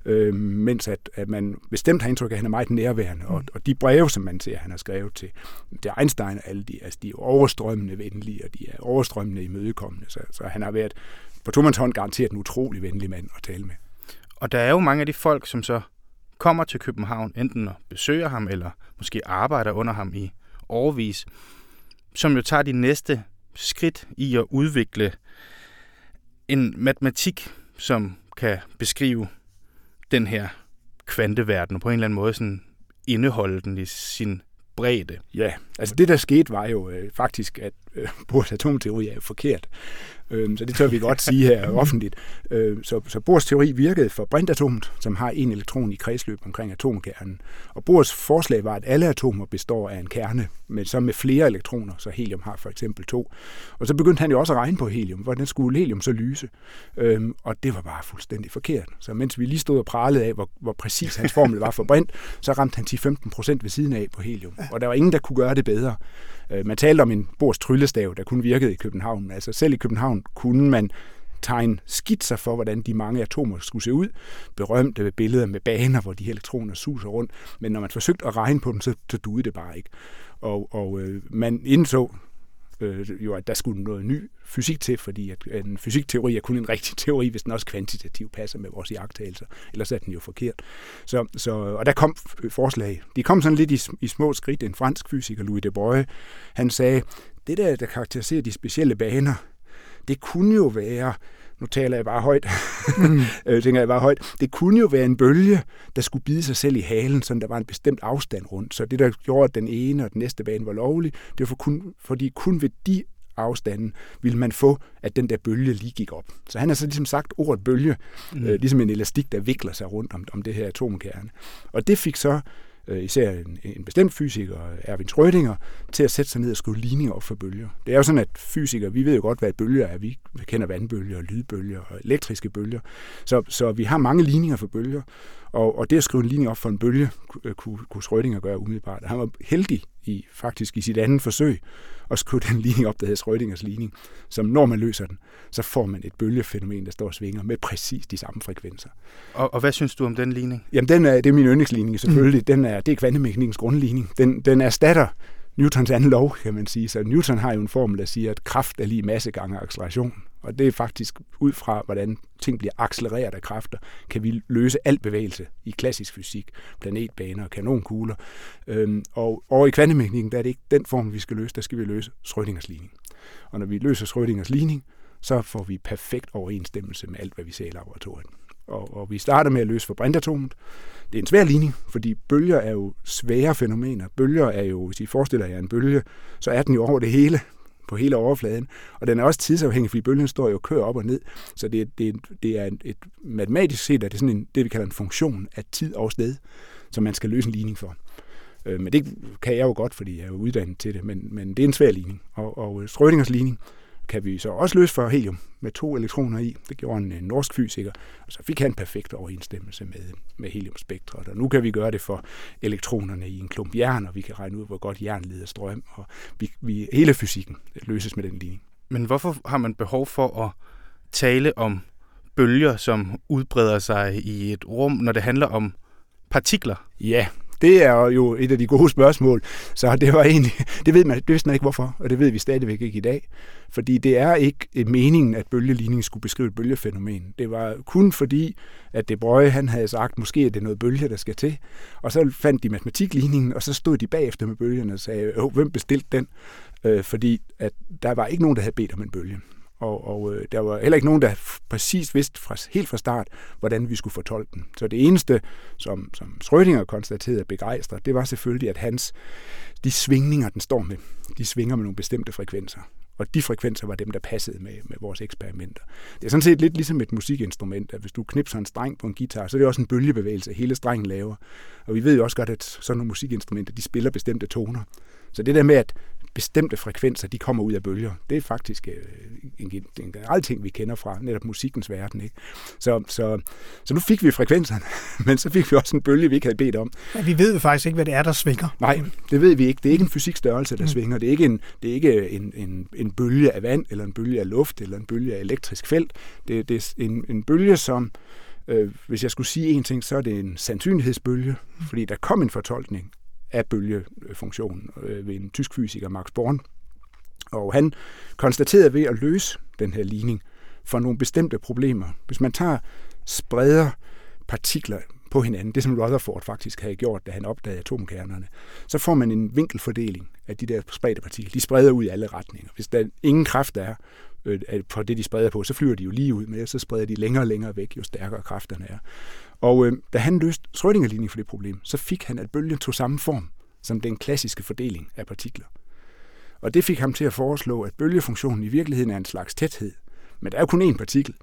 [0.05, 3.25] øh, mens at, at man bestemt har indtryk af, at han er meget nærværende.
[3.27, 5.31] Og, og de breve, som man ser, han har skrevet til,
[5.81, 10.05] til Einstein og alle de, altså de er overstrømmende venlige, og de er overstrømmende imødekommende.
[10.07, 10.93] Så, så han har været
[11.43, 13.75] på Thomas hånd garanteret en utrolig venlig mand at tale med.
[14.35, 15.81] Og der er jo mange af de folk, som så
[16.37, 20.31] kommer til København, enten og besøger ham, eller måske arbejder under ham i
[20.69, 21.25] årvis
[22.15, 23.23] som jo tager de næste
[23.55, 25.13] skridt i at udvikle
[26.47, 29.27] en matematik, som kan beskrive
[30.11, 30.47] den her
[31.05, 32.63] kvanteverden, og på en eller anden måde sådan
[33.07, 34.41] indeholde den i sin
[34.75, 35.19] bredde.
[35.33, 39.21] Ja, altså det der skete var jo øh, faktisk, at øh, Bohrs atomteori er jo
[39.21, 39.67] forkert.
[40.31, 42.15] Øh, så det tør vi godt sige her offentligt.
[42.51, 46.71] Øh, så, så Bohrs teori virkede for brintatomet, som har en elektron i kredsløb omkring
[46.71, 47.41] atomkernen.
[47.73, 51.47] Og Bohrs forslag var, at alle atomer består af en kerne, men så med flere
[51.47, 53.31] elektroner, så helium har for eksempel to.
[53.79, 55.19] Og så begyndte han jo også at regne på helium.
[55.19, 56.49] Hvordan skulle helium så lyse?
[56.97, 58.89] Øh, og det var bare fuldstændig forkert.
[58.99, 61.83] Så mens vi lige stod og pralede af, hvor, hvor præcis hans formel var for
[61.83, 62.11] brint,
[62.41, 64.53] så ramte han 10-15 procent ved siden af på helium.
[64.71, 65.95] Og der var ingen, der kunne gøre det bedre.
[66.51, 69.31] Øh, man talte om en Bors tryllestav, der kun virkede i København.
[69.31, 70.89] Altså selv i København kunne man
[71.41, 74.07] tegne skitser for, hvordan de mange atomer skulle se ud.
[74.55, 77.31] Berømte billeder med baner, hvor de elektroner suser rundt.
[77.59, 79.89] Men når man forsøgte at regne på dem, så, så duede det bare ikke.
[80.41, 82.11] Og, og øh, man indså
[82.79, 86.57] øh, jo, at der skulle noget ny fysik til, fordi at en fysikteori er kun
[86.57, 89.45] en rigtig teori, hvis den også kvantitativt passer med vores iagttagelser.
[89.73, 90.61] Ellers er den jo forkert.
[91.05, 92.15] Så, så, og der kom
[92.49, 93.01] forslag.
[93.15, 94.63] De kom sådan lidt i, i små skridt.
[94.63, 96.05] En fransk fysiker, Louis de Broglie,
[96.53, 97.01] han sagde,
[97.47, 99.33] det der, der karakteriserer de specielle baner,
[100.07, 101.13] det kunne jo være
[101.59, 102.45] nu taler jeg bare højt,
[102.97, 103.21] mm.
[103.47, 105.61] øh, tænker jeg bare højt, det kunne jo være en bølge,
[105.95, 108.75] der skulle bide sig selv i halen, så der var en bestemt afstand rundt.
[108.75, 111.45] Så det, der gjorde, at den ene og den næste bane var lovlig, det var
[111.45, 113.03] for kun, fordi kun ved de
[113.37, 116.25] afstanden ville man få, at den der bølge lige gik op.
[116.49, 117.95] Så han har så ligesom sagt ordet bølge,
[118.33, 118.45] mm.
[118.45, 121.29] øh, ligesom en elastik, der vikler sig rundt om, om det her atomkerne.
[121.71, 122.39] Og det fik så
[122.87, 125.55] øh, især en, en bestemt fysiker, Erwin Schrödinger,
[125.91, 127.69] til at sætte sig ned og skrive ligninger op for bølger.
[127.85, 129.97] Det er jo sådan, at fysikere, vi ved jo godt, hvad bølger er.
[129.97, 132.79] Vi kender vandbølger, lydbølger og elektriske bølger.
[133.25, 135.01] Så, så vi har mange ligninger for bølger,
[135.51, 137.09] og, og det at skrive en ligning op for en bølge,
[137.57, 139.03] kunne, kunne Schrödinger gøre umiddelbart.
[139.05, 141.59] Han var heldig i faktisk i sit andet forsøg
[142.11, 143.93] at skrive den ligning op, der hedder Schrödingers ligning,
[144.29, 145.17] som når man løser den,
[145.51, 148.89] så får man et bølgefænomen, der står og svinger med præcis de samme frekvenser.
[149.33, 150.65] Og, og hvad synes du om den ligning?
[150.73, 152.39] Jamen, den er, det er min yndlingsligning selvfølgelig.
[152.39, 152.45] Mm.
[152.45, 154.09] Den er, det er kvantemekanikkens grundligning.
[154.17, 155.07] Den, den erstatter
[155.55, 156.89] Newtons anden lov, kan man sige.
[156.89, 160.13] Så Newton har jo en formel, der siger, at kraft er lige masse gange acceleration.
[160.45, 163.77] Og det er faktisk ud fra, hvordan ting bliver accelereret af kræfter,
[164.09, 166.49] kan vi løse al bevægelse i klassisk fysik,
[166.81, 168.15] planetbaner og kanonkugler.
[168.67, 171.61] Øhm, og over i kvantemekanikken, der er det ikke den form, vi skal løse, der
[171.61, 172.91] skal vi løse Schrödingers ligning.
[173.51, 174.83] Og når vi løser Schrödingers ligning,
[175.21, 178.27] så får vi perfekt overensstemmelse med alt, hvad vi ser i laboratoriet.
[178.67, 180.53] Og, og vi starter med at løse for brintatomet.
[181.11, 184.07] Det er en svær ligning, fordi bølger er jo svære fænomener.
[184.15, 186.03] Bølger er jo, hvis I forestiller jer en bølge,
[186.39, 187.39] så er den jo over det hele
[187.87, 188.67] på hele overfladen.
[188.99, 191.21] Og den er også tidsafhængig, fordi bølgen står jo og kører op og ned.
[191.55, 194.85] Så det, det, det er et, matematisk set er det sådan en, det, vi kalder
[194.85, 196.35] en funktion af tid og sted,
[196.91, 197.95] som man skal løse en ligning for.
[198.65, 201.27] Øh, men det kan jeg jo godt, fordi jeg er jo uddannet til det, men,
[201.31, 202.21] men det er en svær ligning.
[202.33, 203.59] Og, og øh, Schrödingers ligning,
[204.07, 206.55] kan vi så også løse for helium med to elektroner i.
[206.69, 207.91] Det gjorde en, en norsk fysiker,
[208.27, 211.27] og så fik han perfekt overensstemmelse med, med heliumspektret.
[211.27, 212.25] Og nu kan vi gøre det for
[212.61, 215.83] elektronerne i en klump jern, og vi kan regne ud, hvor godt jern leder strøm,
[215.87, 216.05] og
[216.39, 218.61] vi, vi, hele fysikken løses med den ligning.
[218.89, 220.51] Men hvorfor har man behov for at
[221.11, 221.81] tale om
[222.35, 225.73] bølger, som udbreder sig i et rum, når det handler om
[226.29, 226.87] partikler?
[226.99, 227.27] Ja,
[227.61, 229.41] det er jo et af de gode spørgsmål.
[229.75, 230.53] Så det var egentlig,
[230.85, 233.01] det ved man, det vidste man ikke hvorfor, og det ved vi stadigvæk ikke i
[233.01, 233.27] dag.
[233.69, 237.33] Fordi det er ikke øh, meningen, at bølgeligningen skulle beskrive et bølgefænomen.
[237.39, 238.57] Det var kun fordi,
[238.93, 241.57] at det Brøje, han havde sagt, måske er det noget bølge, der skal til.
[242.01, 245.71] Og så fandt de matematikligningen, og så stod de bagefter med bølgen og sagde, hvem
[245.71, 246.27] bestilte den?
[246.83, 247.71] Øh, fordi at
[248.03, 249.37] der var ikke nogen, der havde bedt om en bølge.
[249.79, 253.27] Og, og øh, der var heller ikke nogen, der præcis vidste fra, helt fra start,
[253.59, 254.65] hvordan vi skulle fortolke den.
[254.77, 255.41] Så det eneste,
[255.77, 259.13] som, som Schrödinger konstaterede begejstret, det var selvfølgelig, at hans,
[259.83, 260.97] de svingninger, den står med,
[261.37, 262.79] de svinger med nogle bestemte frekvenser.
[263.17, 265.83] Og de frekvenser var dem, der passede med, med vores eksperimenter.
[266.15, 269.07] Det er sådan set lidt ligesom et musikinstrument, at hvis du knipser en streng på
[269.07, 271.35] en guitar, så er det også en bølgebevægelse, hele strengen laver.
[271.85, 274.83] Og vi ved jo også godt, at sådan nogle musikinstrumenter, de spiller bestemte toner.
[275.31, 275.93] Så det der med, at
[276.35, 278.11] bestemte frekvenser, de kommer ud af bølger.
[278.29, 278.93] Det er faktisk øh,
[279.59, 282.21] en, en generel ting, vi kender fra netop musikkens verden.
[282.21, 282.35] Ikke?
[282.79, 283.39] Så, så,
[283.83, 284.85] så nu fik vi frekvenserne,
[285.25, 286.91] men så fik vi også en bølge, vi ikke havde bedt om.
[287.15, 288.67] Ja, vi ved faktisk ikke, hvad det er, der svinger.
[288.79, 289.79] Nej, det ved vi ikke.
[289.83, 290.87] Det er ikke en fysikstørrelse, der mm.
[290.87, 291.17] svinger.
[291.17, 294.13] Det er ikke, en, det er ikke en, en, en bølge af vand, eller en
[294.13, 296.13] bølge af luft, eller en bølge af elektrisk felt.
[296.47, 298.11] Det, det er en, en bølge, som
[298.67, 301.85] øh, hvis jeg skulle sige en ting, så er det en sandsynlighedsbølge, mm.
[301.85, 303.11] fordi der kom en fortolkning
[303.55, 306.59] af bølgefunktionen øh, ved en tysk fysiker, Max Born.
[307.51, 307.93] Og han
[308.37, 310.41] konstaterede ved at løse den her ligning
[310.83, 312.07] for nogle bestemte problemer.
[312.27, 312.77] Hvis man tager
[313.25, 313.89] spreder
[314.47, 314.99] partikler
[315.31, 318.47] på hinanden, det som Rutherford faktisk havde gjort, da han opdagede atomkernerne,
[318.87, 321.51] så får man en vinkelfordeling af de der spredte partikler.
[321.51, 322.69] De spreder ud i alle retninger.
[322.75, 323.95] Hvis der ingen kraft er
[324.45, 327.05] øh, på det, de spreder på, så flyver de jo lige ud med, så spreder
[327.05, 328.97] de længere og længere væk, jo stærkere kræfterne er.
[329.65, 332.93] Og øh, da han løste schrödinger for det problem, så fik han, at bølgen tog
[332.93, 333.49] samme form
[333.81, 335.65] som den klassiske fordeling af partikler.
[336.61, 339.91] Og det fik ham til at foreslå, at bølgefunktionen i virkeligheden er en slags tæthed.
[340.39, 341.33] Men der er jo kun én partikel,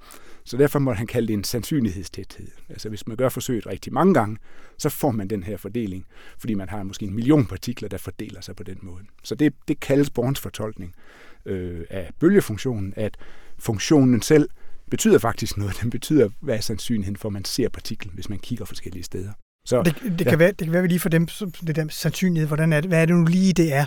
[0.45, 2.49] så derfor må han kalde det en sandsynlighedstæthed.
[2.69, 4.37] Altså hvis man gør forsøget rigtig mange gange,
[4.79, 6.07] så får man den her fordeling,
[6.39, 9.05] fordi man har måske en million partikler, der fordeler sig på den måde.
[9.23, 10.95] Så det, det kaldes Borns fortolkning
[11.47, 13.17] øh, af bølgefunktionen, at
[13.59, 14.49] funktionen selv
[14.93, 15.81] betyder faktisk noget.
[15.83, 19.33] Den betyder, hvad er sandsynligheden for, at man ser partiklen, hvis man kigger forskellige steder.
[19.67, 20.31] Så, det, det, ja.
[20.31, 21.27] kan være, det kan være, vi lige for dem,
[21.67, 23.87] det der sandsynlighed, hvordan er det, hvad er det nu lige, det er?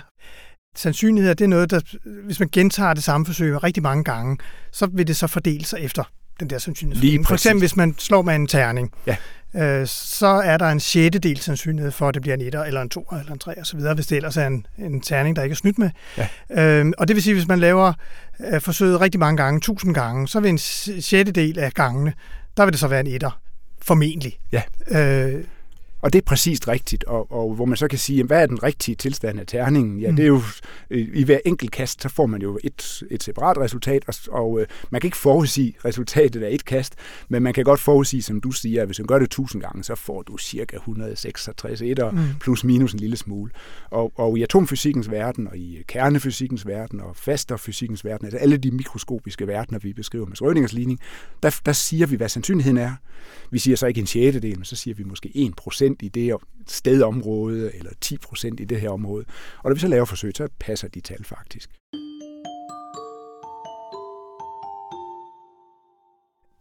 [0.75, 1.81] Sandsynlighed det er noget, der,
[2.25, 4.37] hvis man gentager det samme forsøg rigtig mange gange,
[4.71, 6.03] så vil det så fordele sig efter
[6.39, 7.01] den der sandsynlighed.
[7.01, 9.15] Lige For eksempel, hvis man slår med en terning, ja.
[9.55, 12.89] Øh, så er der en sjettedel sandsynlighed for, at det bliver en etter, eller en
[12.89, 15.57] to, eller en tre, osv., hvis det ellers er en, en terning, der ikke er
[15.57, 15.89] snydt med.
[16.17, 16.27] Ja.
[16.49, 17.93] Øh, og det vil sige, hvis man laver
[18.39, 20.57] øh, forsøget rigtig mange gange, tusind gange, så vil en
[21.01, 22.13] sjettedel af gangene,
[22.57, 23.39] der vil det så være en etter,
[23.81, 24.39] formentlig.
[24.51, 24.61] Ja.
[24.87, 25.43] Øh,
[26.05, 28.45] og det er præcist rigtigt, og, og hvor man så kan sige, jamen, hvad er
[28.45, 29.99] den rigtige tilstand af terningen?
[29.99, 30.15] Ja, mm.
[30.15, 30.41] det er jo,
[30.89, 34.67] i hver enkelt kast, så får man jo et, et separat resultat, og, og øh,
[34.89, 36.95] man kan ikke forudsige resultatet af et kast,
[37.29, 39.83] men man kan godt forudsige, som du siger, at hvis man gør det 1000 gange,
[39.83, 42.19] så får du cirka 166 etter, mm.
[42.39, 43.51] plus minus en lille smule.
[43.89, 48.71] Og, og i atomfysikkens verden, og i kernefysikkens verden, og fasterfysikkens verden, altså alle de
[48.71, 50.99] mikroskopiske verdener, vi beskriver med Schrödingers ligning,
[51.43, 52.93] der, der siger vi, hvad sandsynligheden er.
[53.51, 56.35] Vi siger så ikke en sjettedel, men så siger vi måske 1% i det
[56.67, 59.25] stedområde, eller 10 procent i det her område.
[59.57, 61.69] Og når vi så laver forsøg, så passer de tal faktisk.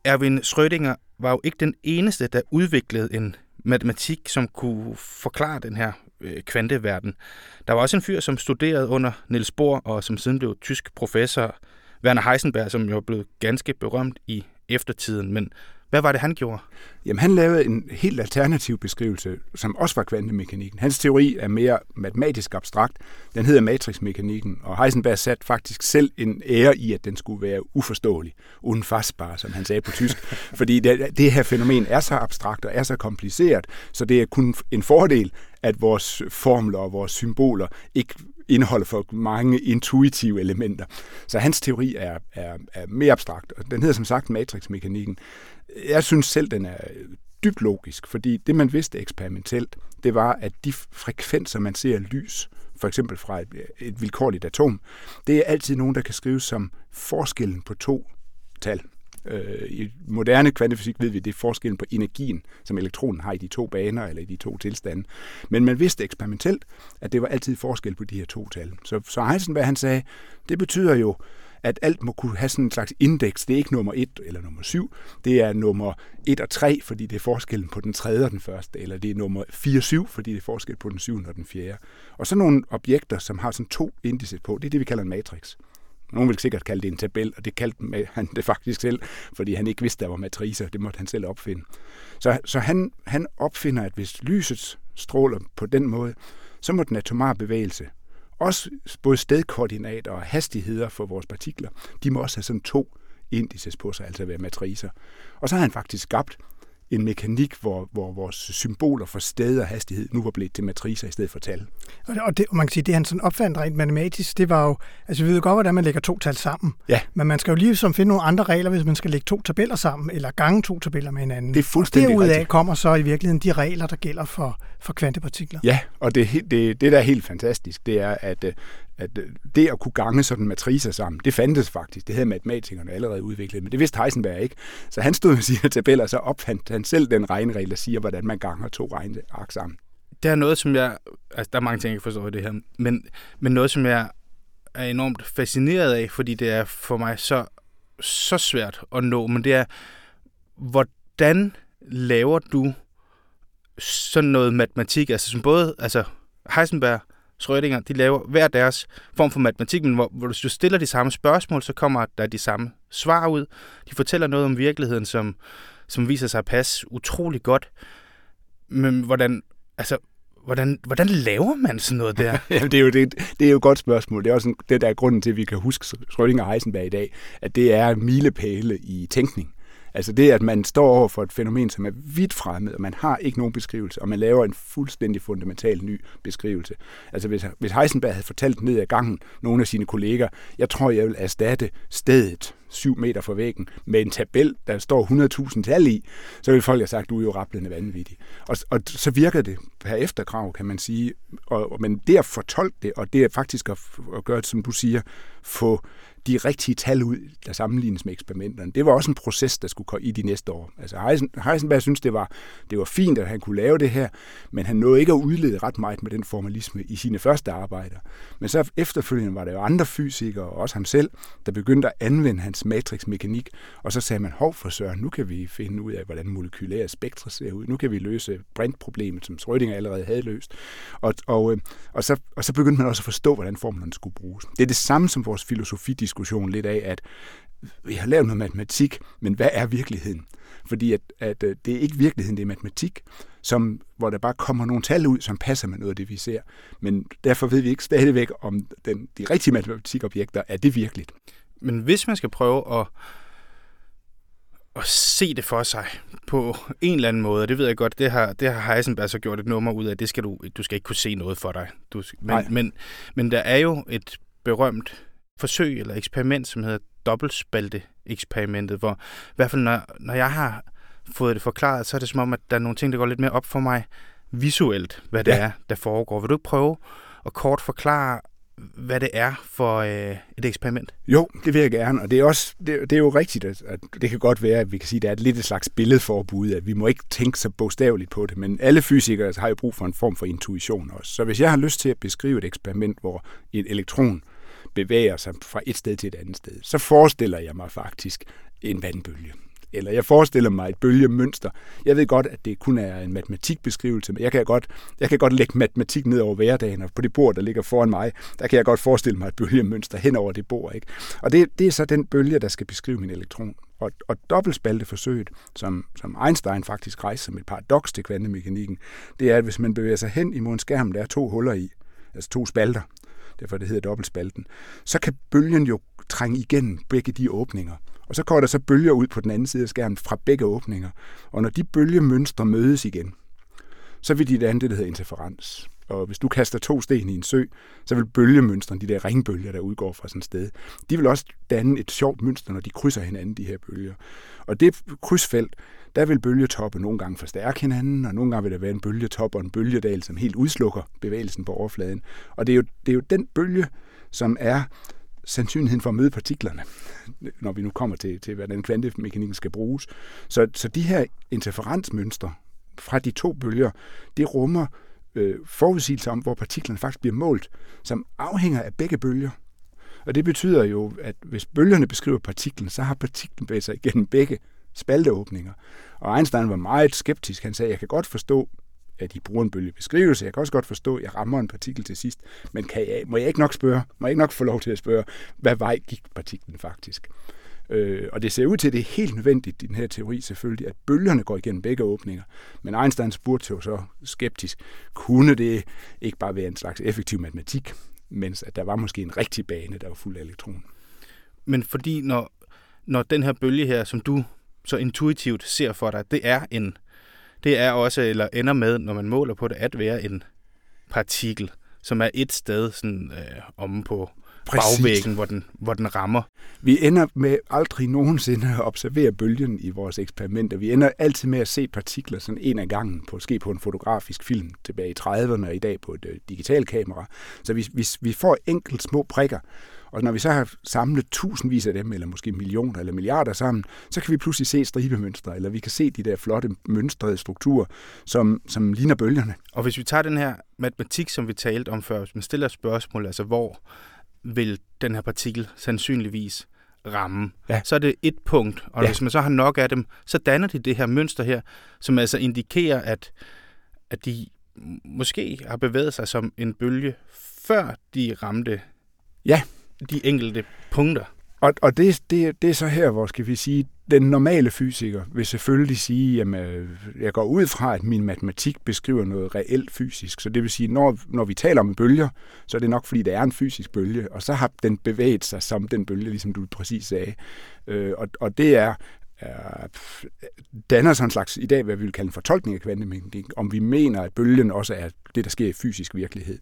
[0.04, 5.76] Erwin Schrödinger var jo ikke den eneste, der udviklede en matematik, som kunne forklare den
[5.76, 7.14] her øh, kvanteverden.
[7.66, 10.94] Der var også en fyr, som studerede under Niels Bohr, og som siden blev tysk
[10.94, 11.56] professor,
[12.04, 15.32] Werner Heisenberg, som jo blev ganske berømt i eftertiden.
[15.32, 15.52] Men
[15.94, 16.59] hvad var det, han gjorde?
[17.07, 20.78] Jamen, han lavede en helt alternativ beskrivelse, som også var kvantemekanikken.
[20.78, 22.96] Hans teori er mere matematisk abstrakt.
[23.35, 27.76] Den hedder matrixmekanikken, og Heisenberg satte faktisk selv en ære i, at den skulle være
[27.76, 30.16] uforståelig, unfassbar, som han sagde på tysk.
[30.59, 34.26] Fordi det, det her fænomen er så abstrakt og er så kompliceret, så det er
[34.26, 38.14] kun en fordel, at vores formler og vores symboler ikke
[38.48, 40.85] indeholder for mange intuitive elementer.
[41.26, 45.18] Så hans teori er, er, er mere abstrakt, og den hedder som sagt matrixmekanikken.
[45.88, 46.76] Jeg synes selv, den er
[47.44, 52.50] dybt logisk, fordi det, man vidste eksperimentelt, det var, at de frekvenser, man ser lys,
[52.76, 54.80] for eksempel fra et, et vilkårligt atom,
[55.26, 58.07] det er altid nogen, der kan skrives som forskellen på to
[58.61, 58.80] tal.
[59.26, 63.38] Øh, I moderne kvantefysik ved vi, det er forskellen på energien, som elektronen har i
[63.38, 65.04] de to baner eller i de to tilstande.
[65.48, 66.64] Men man vidste eksperimentelt,
[67.00, 68.72] at det var altid forskel på de her to tal.
[68.84, 70.02] Så, så Heisenberg han sagde,
[70.48, 71.16] det betyder jo,
[71.64, 73.46] at alt må kunne have sådan en slags indeks.
[73.46, 75.92] Det er ikke nummer 1 eller nummer 7, det er nummer
[76.26, 79.10] 1 og 3, fordi det er forskellen på den tredje og den første, eller det
[79.10, 81.78] er nummer 4 og 7, fordi det er forskel på den syvende og den fjerde.
[82.18, 85.02] Og så nogle objekter, som har sådan to indices på, det er det, vi kalder
[85.02, 85.56] en matrix.
[86.14, 89.55] Nogen vil sikkert kalde det en tabel, og det kaldte han det faktisk selv, fordi
[89.55, 90.68] han ikke vidste, der var matricer.
[90.68, 91.62] Det måtte han selv opfinde.
[92.20, 96.14] Så, så han, han opfinder, at hvis lyset stråler på den måde,
[96.61, 97.88] så må den atomare bevægelse,
[98.38, 98.70] også
[99.03, 101.68] både stedkoordinater og hastigheder for vores partikler,
[102.03, 102.98] de må også have sådan to
[103.31, 104.88] indices på sig, altså være matricer.
[105.40, 106.38] Og så har han faktisk skabt
[106.90, 111.08] en mekanik, hvor, hvor vores symboler for sted og hastighed nu var blevet til matricer
[111.08, 111.66] i stedet for tal.
[112.06, 114.76] Og, det, og man kan sige, det han sådan opfandt rent matematisk, det var jo,
[115.08, 116.72] altså vi ved godt, hvordan man lægger to tal sammen.
[116.88, 117.00] Ja.
[117.14, 119.42] Men man skal jo lige som finde nogle andre regler, hvis man skal lægge to
[119.42, 121.54] tabeller sammen, eller gange to tabeller med hinanden.
[121.54, 122.48] Det er fuldstændig og derudaf rigtigt.
[122.48, 125.60] kommer så i virkeligheden de regler, der gælder for, for kvantepartikler.
[125.64, 128.44] Ja, og det, det, det der er helt fantastisk, det er, at,
[128.98, 132.07] at øh, det at kunne gange sådan matricer sammen, det fandtes faktisk.
[132.07, 134.57] Det havde matematikerne allerede udviklet, men det vidste Heisenberg ikke.
[134.90, 138.26] Så han stod med sine tabeller, så opfandt han selv den regneregel, der siger, hvordan
[138.26, 139.78] man ganger to regneark sammen.
[140.22, 140.98] Det er noget, som jeg...
[141.35, 143.07] Altså, der er mange ting, jeg forstår i det her, men,
[143.40, 144.11] men noget, som jeg
[144.74, 147.44] er enormt fascineret af, fordi det er for mig så,
[148.00, 149.64] så svært at nå, men det er,
[150.57, 152.74] hvordan laver du
[153.78, 156.04] sådan noget matematik, altså som både altså
[156.54, 157.00] Heisenberg,
[157.42, 161.12] Schrödinger, de laver hver deres form for matematik, men hvor, hvor du stiller de samme
[161.12, 163.46] spørgsmål, så kommer der de samme svar ud.
[163.90, 165.36] De fortæller noget om virkeligheden, som,
[165.88, 167.70] som viser sig at passe utrolig godt.
[168.68, 169.42] Men hvordan,
[169.78, 169.98] altså,
[170.44, 172.38] hvordan, hvordan laver man sådan noget der?
[172.50, 174.24] Jamen, det, er jo, det, det er jo et godt spørgsmål.
[174.24, 176.50] Det er også en, det, der er grunden til, at vi kan huske Schrödinger og
[176.50, 179.53] Heisenberg i dag, at det er milepæle i tænkning.
[179.94, 182.94] Altså det, at man står over for et fænomen, som er vidt fremmed, og man
[182.94, 186.74] har ikke nogen beskrivelse, og man laver en fuldstændig fundamental ny beskrivelse.
[187.12, 190.28] Altså hvis, hvis Heisenberg havde fortalt ned ad gangen nogle af sine kolleger,
[190.59, 195.04] jeg tror, jeg vil erstatte stedet syv meter fra væggen med en tabel, der står
[195.57, 196.04] 100.000 tal i,
[196.42, 198.16] så vil folk have sagt, du er jo rappelende vanvittig.
[198.48, 201.12] Og, og så virker det per efterkrav, kan man sige.
[201.46, 203.78] Og, men det at fortolke det, og det er faktisk at,
[204.16, 205.00] at gøre det, som du siger,
[205.42, 205.80] få
[206.26, 208.72] de rigtige tal ud, der sammenlignes med eksperimenterne.
[208.72, 210.70] Det var også en proces, der skulle komme i de næste år.
[210.78, 212.30] Altså Heisenberg synes, det var,
[212.70, 214.08] det var fint, at han kunne lave det her,
[214.50, 217.96] men han nåede ikke at udlede ret meget med den formalisme i sine første arbejder.
[218.38, 221.10] Men så efterfølgende var der jo andre fysikere, og også ham selv,
[221.46, 223.48] der begyndte at anvende hans matrixmekanik,
[223.82, 226.88] og så sagde man, hov for søren, nu kan vi finde ud af, hvordan molekylære
[226.88, 227.66] spektre ser ud.
[227.66, 230.52] Nu kan vi løse brintproblemet, som Schrödinger allerede havde løst.
[231.00, 231.58] Og, og, øh,
[231.92, 234.44] og, så, og så begyndte man også at forstå, hvordan formlerne skulle bruges.
[234.56, 237.00] Det er det samme som vores filosofi diskussion lidt af, at
[237.85, 240.27] vi har lavet noget matematik, men hvad er virkeligheden?
[240.68, 243.00] Fordi at, at øh, det er ikke virkeligheden, det er matematik,
[243.42, 246.16] som, hvor der bare kommer nogle tal ud, som passer med noget af det, vi
[246.16, 246.40] ser.
[246.81, 251.12] Men derfor ved vi ikke stadigvæk, om den, de rigtige matematikobjekter, er det virkeligt.
[251.61, 252.87] Men hvis man skal prøve at,
[254.77, 255.87] at se det for sig
[256.27, 259.18] på en eller anden måde, det ved jeg godt, det har, det har Heisenberg så
[259.18, 261.53] gjort et nummer ud af, det skal du, du skal ikke kunne se noget for
[261.53, 261.68] dig.
[261.90, 262.72] Du, men, men,
[263.14, 265.05] men der er jo et berømt
[265.40, 268.92] forsøg eller eksperiment, som hedder dobbeltspalte-eksperimentet, hvor
[269.30, 270.64] i hvert fald når, når jeg har
[271.12, 273.06] fået det forklaret, så er det som om, at der er nogle ting, der går
[273.06, 273.84] lidt mere op for mig
[274.30, 275.36] visuelt, hvad det ja.
[275.36, 276.20] er, der foregår.
[276.20, 276.76] Vil du prøve
[277.26, 278.20] at kort forklare,
[278.76, 280.94] hvad det er for øh, et eksperiment?
[281.06, 283.62] Jo, det vil jeg gerne, og det er, også, det, det er jo rigtigt, at,
[283.66, 285.44] at det kan godt være, at vi kan sige, at det er et lidt et
[285.44, 289.48] slags billedforbud, at vi må ikke tænke så bogstaveligt på det, men alle fysikere har
[289.48, 291.14] jo brug for en form for intuition også.
[291.14, 294.22] Så hvis jeg har lyst til at beskrive et eksperiment, hvor et elektron
[294.74, 298.24] bevæger sig fra et sted til et andet sted, så forestiller jeg mig faktisk
[298.62, 299.32] en vandbølge.
[299.74, 301.50] Eller jeg forestiller mig et bølgemønster.
[301.84, 304.66] Jeg ved godt, at det kun er en matematikbeskrivelse, men jeg kan godt,
[305.00, 307.90] jeg kan godt lægge matematik ned over hverdagen, og på det bord, der ligger foran
[307.90, 310.74] mig, der kan jeg godt forestille mig et bølgemønster hen over det bord.
[310.74, 310.87] Ikke?
[311.22, 313.54] Og det, det er så den bølge, der skal beskrive min elektron.
[313.80, 318.78] Og, og dobbeltspalteforsøget, som, som Einstein faktisk rejste som et paradoks til kvantemekanikken,
[319.20, 321.52] det er, at hvis man bevæger sig hen imod en skærm, der er to huller
[321.52, 321.70] i,
[322.14, 322.80] altså to spalter,
[323.40, 324.46] derfor det hedder dobbeltspalten,
[324.84, 327.76] så kan bølgen jo trænge igennem begge de åbninger.
[328.06, 330.44] Og så kommer der så bølger ud på den anden side af skærmen fra begge
[330.44, 330.90] åbninger.
[331.30, 333.14] Og når de bølgemønstre mødes igen,
[334.00, 335.68] så vil de det der hedder interferens.
[335.88, 337.44] Og hvis du kaster to sten i en sø,
[337.86, 340.50] så vil bølgemønstrene, de der ringbølger, der udgår fra sådan et sted,
[340.90, 343.94] de vil også danne et sjovt mønster, når de krydser hinanden, de her bølger.
[344.46, 345.56] Og det krydsfelt,
[345.96, 349.35] der vil bølgetoppe nogle gange forstærke hinanden, og nogle gange vil der være en bølgetop
[349.35, 352.02] og en bølgedal, som helt udslukker bevægelsen på overfladen.
[352.37, 353.66] Og det er jo, det er jo den bølge,
[354.11, 354.62] som er
[355.24, 356.62] sandsynligheden for at møde partiklerne,
[357.40, 359.87] når vi nu kommer til, til hvordan kvantemekanikken skal bruges.
[360.28, 362.35] Så, så de her interferensmønstre
[362.78, 363.70] fra de to bølger,
[364.16, 364.66] det rummer
[365.14, 367.50] øh, forudsigelser om, hvor partiklerne faktisk bliver målt,
[367.83, 369.30] som afhænger af begge bølger.
[370.07, 374.07] Og det betyder jo, at hvis bølgerne beskriver partiklen, så har partiklen bevæget sig igennem
[374.07, 374.38] begge
[374.74, 375.52] spalteåbninger.
[376.00, 377.42] Og Einstein var meget skeptisk.
[377.42, 378.48] Han sagde, jeg kan godt forstå,
[378.98, 380.24] at I bruger en bølgebeskrivelse.
[380.24, 382.20] Jeg kan også godt forstå, at jeg rammer en partikel til sidst.
[382.52, 383.82] Men kan jeg, må jeg ikke nok spørge?
[383.98, 385.04] Må jeg ikke nok få lov til at spørge,
[385.37, 387.08] hvad vej gik partiklen faktisk?
[387.70, 390.20] Øh, og det ser ud til, at det er helt nødvendigt i den her teori
[390.20, 392.22] selvfølgelig, at bølgerne går igennem begge åbninger.
[392.62, 394.58] Men Einstein spurgte jo så skeptisk,
[394.94, 395.64] kunne det
[396.00, 397.72] ikke bare være en slags effektiv matematik,
[398.10, 400.60] mens at der var måske en rigtig bane, der var fuld af elektroner.
[401.44, 402.32] Men fordi når,
[402.87, 404.24] når den her bølge her, som du
[404.64, 406.77] så intuitivt ser for dig, det er en
[407.44, 410.22] det er også, eller ender med, når man måler på det, at være en
[410.90, 411.50] partikel,
[411.83, 414.11] som er et sted sådan, øh, omme på
[414.46, 414.79] Præcis.
[414.79, 416.22] bagvæggen, hvor den, hvor den rammer.
[416.62, 420.57] Vi ender med aldrig nogensinde at observere bølgen i vores eksperimenter.
[420.57, 423.59] Vi ender altid med at se partikler sådan en af gangen, på, måske på en
[423.59, 427.07] fotografisk film tilbage i 30'erne og i dag på et uh, digitalt kamera.
[427.42, 429.38] Så vi, vi, vi får enkelt små prikker,
[429.94, 433.64] og når vi så har samlet tusindvis af dem, eller måske millioner eller milliarder sammen,
[433.90, 437.64] så kan vi pludselig se stribemønstre, eller vi kan se de der flotte mønstrede strukturer,
[438.04, 439.35] som, som ligner bølgerne.
[439.52, 442.48] Og hvis vi tager den her matematik, som vi talte om før, hvis man stiller
[442.48, 443.61] spørgsmål, altså hvor
[444.22, 446.48] vil den her partikel sandsynligvis
[446.87, 447.61] ramme, ja.
[447.64, 448.88] så er det et punkt, og ja.
[448.88, 451.40] hvis man så har nok af dem, så danner de det her mønster her,
[451.80, 453.12] som altså indikerer, at,
[453.90, 454.26] at de
[454.85, 456.94] måske har bevæget sig som en bølge,
[457.46, 458.61] før de ramte
[459.26, 459.42] ja
[459.90, 461.04] de enkelte punkter.
[461.40, 465.02] Og, og det, det, det er så her, hvor skal vi sige, den normale fysiker
[465.12, 466.68] vil selvfølgelig sige, at øh,
[467.00, 470.20] jeg går ud fra, at min matematik beskriver noget reelt fysisk.
[470.20, 472.08] Så det vil sige, når, når vi taler om bølger,
[472.46, 475.24] så er det nok, fordi det er en fysisk bølge, og så har den bevæget
[475.24, 477.14] sig som den bølge, ligesom du præcis sagde.
[477.66, 478.74] Øh, og, og det er
[479.18, 479.66] er,
[480.70, 483.52] danner sådan en slags, i dag hvad vi vil kalde en fortolkning af kvantemekanik, om
[483.52, 486.38] vi mener, at bølgen også er det, der sker i fysisk virkelighed,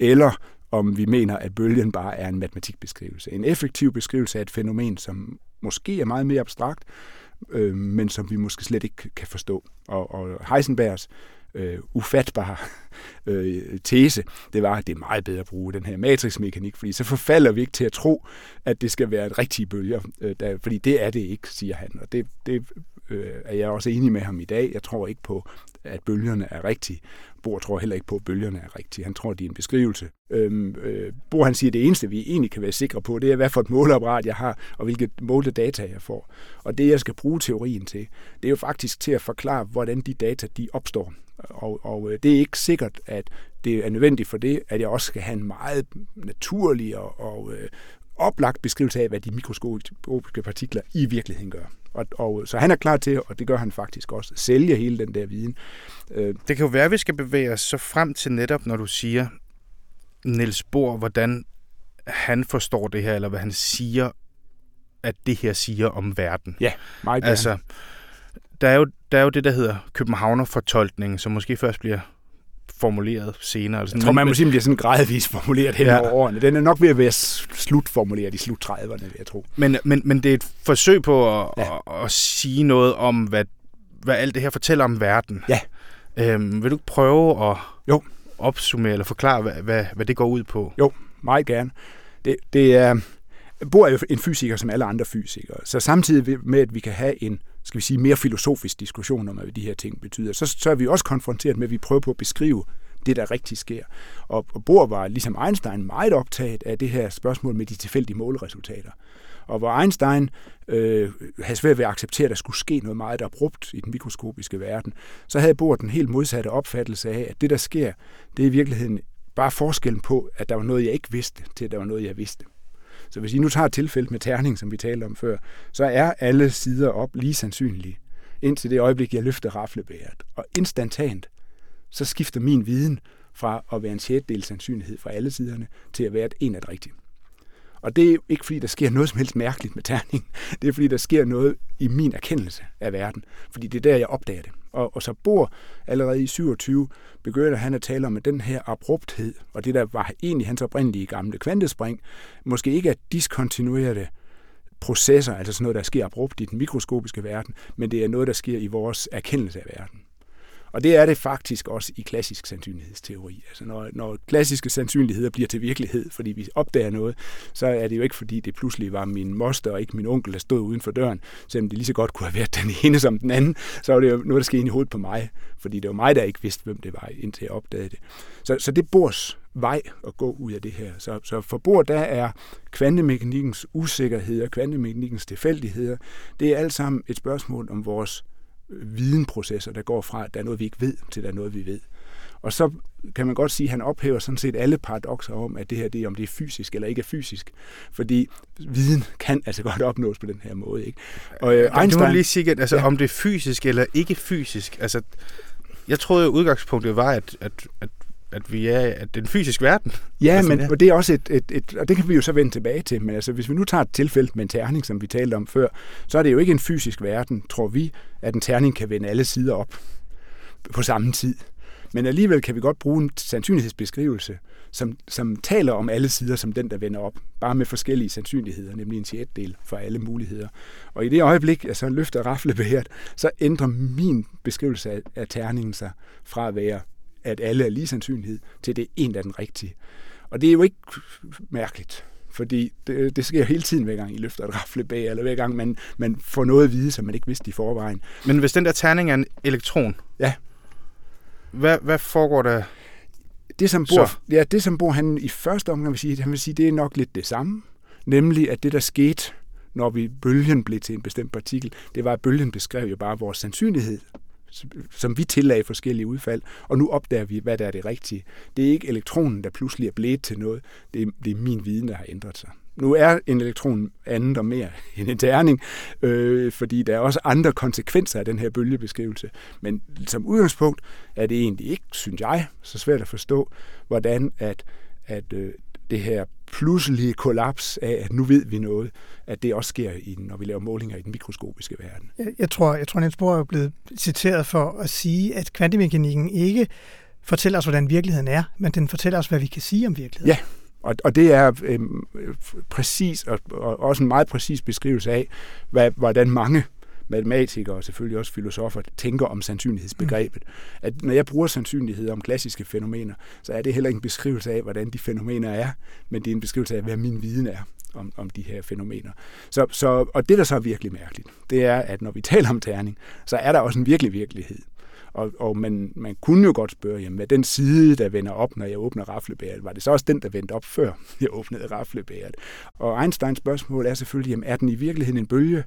[0.00, 0.36] eller
[0.70, 3.32] om vi mener, at bølgen bare er en matematikbeskrivelse.
[3.32, 6.84] En effektiv beskrivelse af et fænomen, som måske er meget mere abstrakt,
[7.50, 9.64] øh, men som vi måske slet ikke kan forstå.
[9.88, 11.08] Og, og Heisenbergs
[11.54, 12.56] øh, ufatbare
[13.26, 16.92] øh, tese, det var, at det er meget bedre at bruge den her matrixmekanik, fordi
[16.92, 18.26] så forfalder vi ikke til at tro,
[18.64, 21.74] at det skal være et rigtige bølger, øh, der, fordi det er det ikke, siger
[21.74, 21.90] han.
[22.00, 22.68] Og det, det
[23.10, 24.70] øh, er jeg også enig med ham i dag.
[24.74, 25.48] Jeg tror ikke på,
[25.84, 27.00] at bølgerne er rigtige.
[27.42, 29.04] Bor tror heller ikke på, at bølgerne er rigtige.
[29.04, 30.08] Han tror, det er en beskrivelse.
[30.30, 33.32] Øhm, øh, Bor han siger, at det eneste, vi egentlig kan være sikre på, det
[33.32, 36.32] er, hvad for et måleapparat jeg har, og hvilket målte data jeg får.
[36.64, 38.08] Og det, jeg skal bruge teorien til,
[38.42, 41.12] det er jo faktisk til at forklare, hvordan de data de opstår.
[41.38, 43.30] Og, og øh, det er ikke sikkert, at
[43.64, 47.52] det er nødvendigt for det, at jeg også skal have en meget naturlig og, og
[47.52, 47.68] øh,
[48.16, 51.72] oplagt beskrivelse af, hvad de mikroskopiske partikler i virkeligheden gør.
[51.96, 54.98] Og, og, så han er klar til, og det gør han faktisk også, sælge hele
[54.98, 55.56] den der viden.
[56.10, 58.76] Øh, det kan jo være, at vi skal bevæge os så frem til netop, når
[58.76, 59.26] du siger,
[60.24, 61.44] Niels Bohr, hvordan
[62.06, 64.10] han forstår det her, eller hvad han siger,
[65.02, 66.56] at det her siger om verden.
[66.60, 66.72] Ja,
[67.02, 67.30] meget gerne.
[67.30, 67.58] Altså,
[68.60, 71.98] der er, jo, der er jo det, der hedder Københavner-fortolkningen, som måske først bliver
[72.80, 73.80] formuleret senere.
[73.80, 75.98] Altså, jeg tror, man må sige, bliver sådan gradvist formuleret hen ja.
[75.98, 76.40] over årene.
[76.40, 79.44] Den er nok ved at være slutformuleret i slut 30'erne, vil jeg tro.
[79.56, 81.76] Men, men, men det er et forsøg på at, ja.
[81.76, 83.44] at, at sige noget om, hvad,
[84.02, 85.44] hvad alt det her fortæller om verden.
[85.48, 85.60] Ja.
[86.16, 87.56] Øhm, vil du prøve at
[87.88, 88.02] jo.
[88.38, 90.72] opsummere eller forklare, hvad, hvad, hvad det går ud på?
[90.78, 90.92] Jo,
[91.22, 91.70] meget gerne.
[92.24, 93.00] Det, det er,
[93.70, 96.92] Bohr er jo en fysiker som alle andre fysikere, så samtidig med, at vi kan
[96.92, 100.46] have en skal vi sige, mere filosofisk diskussion om, hvad de her ting betyder, så,
[100.46, 102.64] så er vi også konfronteret med, at vi prøver på at beskrive
[103.06, 103.84] det, der rigtig sker.
[104.28, 108.16] Og, og Bohr var, ligesom Einstein, meget optaget af det her spørgsmål med de tilfældige
[108.16, 108.90] måleresultater.
[109.46, 110.30] Og hvor Einstein
[110.68, 111.12] øh,
[111.42, 114.60] havde svært ved at acceptere, at der skulle ske noget meget abrupt i den mikroskopiske
[114.60, 114.92] verden,
[115.28, 117.92] så havde Bohr den helt modsatte opfattelse af, at det, der sker,
[118.36, 119.00] det er i virkeligheden
[119.34, 122.04] bare forskellen på, at der var noget, jeg ikke vidste, til at der var noget,
[122.04, 122.44] jeg vidste.
[123.10, 125.38] Så hvis I nu tager tilfældet med terning, som vi talte om før,
[125.72, 127.98] så er alle sider op lige sandsynlige,
[128.42, 130.22] indtil det øjeblik, jeg løfter raflebæret.
[130.34, 131.28] Og instantant,
[131.90, 133.00] så skifter min viden
[133.34, 136.70] fra at være en sjettedel sandsynlighed fra alle siderne, til at være en af det
[136.70, 136.92] rigtige.
[137.80, 140.28] Og det er ikke fordi, der sker noget som helst mærkeligt med terningen.
[140.62, 143.24] Det er fordi, der sker noget i min erkendelse af verden.
[143.50, 144.52] Fordi det er der, jeg opdager det.
[144.76, 145.52] Og, og så bor
[145.86, 146.88] allerede i 27,
[147.22, 150.62] begynder han at tale om, at den her abrupthed, og det der var egentlig hans
[150.62, 152.00] oprindelige gamle kvantespring,
[152.44, 154.06] måske ikke er diskontinuerede
[154.80, 158.26] processer, altså sådan noget, der sker abrupt i den mikroskopiske verden, men det er noget,
[158.26, 160.05] der sker i vores erkendelse af verden.
[160.76, 163.44] Og det er det faktisk også i klassisk sandsynlighedsteori.
[163.48, 167.18] Altså når, når klassiske sandsynligheder bliver til virkelighed, fordi vi opdager noget,
[167.52, 170.32] så er det jo ikke fordi, det pludselig var min moster og ikke min onkel,
[170.32, 173.00] der stod uden for døren, selvom det lige så godt kunne have været den ene
[173.00, 175.30] som den anden, så var det jo noget, der skete ind i hovedet på mig,
[175.58, 177.98] fordi det var mig, der ikke vidste, hvem det var, indtil jeg opdagede det.
[178.44, 180.92] Så, så det bors vej at gå ud af det her.
[180.98, 182.30] Så, så for Bohr, der er
[182.70, 185.96] kvantemekanikkens usikkerheder, kvantemekanikkens tilfældigheder,
[186.40, 188.24] det er alt sammen et spørgsmål om vores
[188.68, 191.54] videnprocesser, der går fra, at der er noget, vi ikke ved, til der er noget,
[191.54, 191.80] vi ved.
[192.42, 192.70] Og så
[193.14, 195.88] kan man godt sige, at han ophæver sådan set alle paradoxer om, at det her
[195.88, 197.50] det er, om det er fysisk eller ikke er fysisk.
[197.92, 200.86] Fordi viden kan altså godt opnås på den her måde.
[200.86, 200.98] Ikke?
[201.40, 202.86] Og, øh, Einstein, du må lige sige, at altså, ja.
[202.86, 204.78] om det er fysisk eller ikke fysisk.
[204.80, 205.02] Altså,
[205.88, 207.88] jeg troede, at udgangspunktet var, at, at, at
[208.36, 209.92] at vi er at den fysiske verden.
[210.20, 210.70] Ja, altså, men ja.
[210.70, 212.82] Og det er også et, et, et, og det kan vi jo så vende tilbage
[212.82, 215.34] til, men altså, hvis vi nu tager et tilfælde med en terning, som vi talte
[215.34, 215.68] om før,
[216.06, 219.08] så er det jo ikke en fysisk verden, tror vi, at en terning kan vende
[219.08, 219.74] alle sider op
[220.72, 221.34] på samme tid.
[221.94, 224.38] Men alligevel kan vi godt bruge en sandsynlighedsbeskrivelse,
[224.70, 228.76] som, som taler om alle sider som den, der vender op, bare med forskellige sandsynligheder,
[228.76, 230.48] nemlig en sjettedel for alle muligheder.
[230.94, 235.72] Og i det øjeblik, jeg så løfter raflebæret, så ændrer min beskrivelse af, af terningen
[235.72, 235.90] sig
[236.24, 236.80] fra at være
[237.26, 239.74] at alle er lige sandsynlighed, til det en, er den rigtige.
[240.30, 240.76] Og det er jo ikke
[241.50, 245.22] mærkeligt, fordi det, det sker hele tiden, hver gang I løfter et rafle bag, eller
[245.22, 248.00] hver gang man, man får noget at vide, som man ikke vidste i forvejen.
[248.26, 250.32] Men hvis den der terning er en elektron, ja.
[251.50, 252.62] hvad, hvad foregår der
[253.58, 256.40] det som bor, ja, det som bor han i første omgang vil sige, han vil
[256.40, 257.62] sige, det er nok lidt det samme.
[258.06, 259.22] Nemlig, at det der skete,
[259.74, 263.18] når vi bølgen blev til en bestemt partikel, det var, at bølgen beskrev jo bare
[263.18, 264.00] vores sandsynlighed
[264.90, 268.24] som vi tillagde forskellige udfald, og nu opdager vi, hvad der er det rigtige.
[268.56, 270.64] Det er ikke elektronen, der pludselig er blevet til noget.
[270.94, 272.50] Det er, det er min viden, der har ændret sig.
[272.76, 275.60] Nu er en elektron andet og mere end en terning,
[276.02, 279.30] øh, fordi der er også andre konsekvenser af den her bølgebeskrivelse.
[279.60, 280.80] Men som udgangspunkt
[281.16, 283.50] er det egentlig ikke, synes jeg, så svært at forstå,
[283.88, 284.64] hvordan at,
[285.06, 285.52] at øh,
[285.90, 288.90] det her pludselige kollaps af, at nu ved vi noget,
[289.26, 292.10] at det også sker, i, når vi laver målinger i den mikroskopiske verden.
[292.18, 296.28] Jeg, jeg tror, jeg tror Niels Bohr er blevet citeret for at sige, at kvantemekanikken
[296.30, 296.66] ikke
[297.22, 300.28] fortæller os, hvordan virkeligheden er, men den fortæller os, hvad vi kan sige om virkeligheden.
[300.28, 300.38] Ja,
[300.82, 301.78] og, og det er øh,
[302.70, 305.28] præcis, og, og også en meget præcis beskrivelse af,
[305.70, 306.64] hvad, hvordan mange
[307.08, 310.42] matematikere og selvfølgelig også filosofer tænker om sandsynlighedsbegrebet.
[310.46, 310.52] Mm.
[310.82, 314.52] At når jeg bruger sandsynlighed om klassiske fænomener, så er det heller ikke en beskrivelse
[314.52, 315.68] af, hvordan de fænomener er,
[316.10, 317.58] men det er en beskrivelse af, hvad min viden er
[317.94, 319.10] om, om de her fænomener.
[319.50, 322.50] Så, så, og det, der så er virkelig mærkeligt, det er, at når vi taler
[322.50, 324.58] om terning, så er der også en virkelig virkelighed.
[325.16, 328.56] Og, og man, man kunne jo godt spørge, jamen hvad den side, der vender op,
[328.56, 331.66] når jeg åbner raflebæret, var det så også den, der vendte op, før jeg åbnede
[331.66, 332.34] raflebæret?
[332.74, 335.64] Og Einsteins spørgsmål er selvfølgelig, jamen er den i virkeligheden en bølge,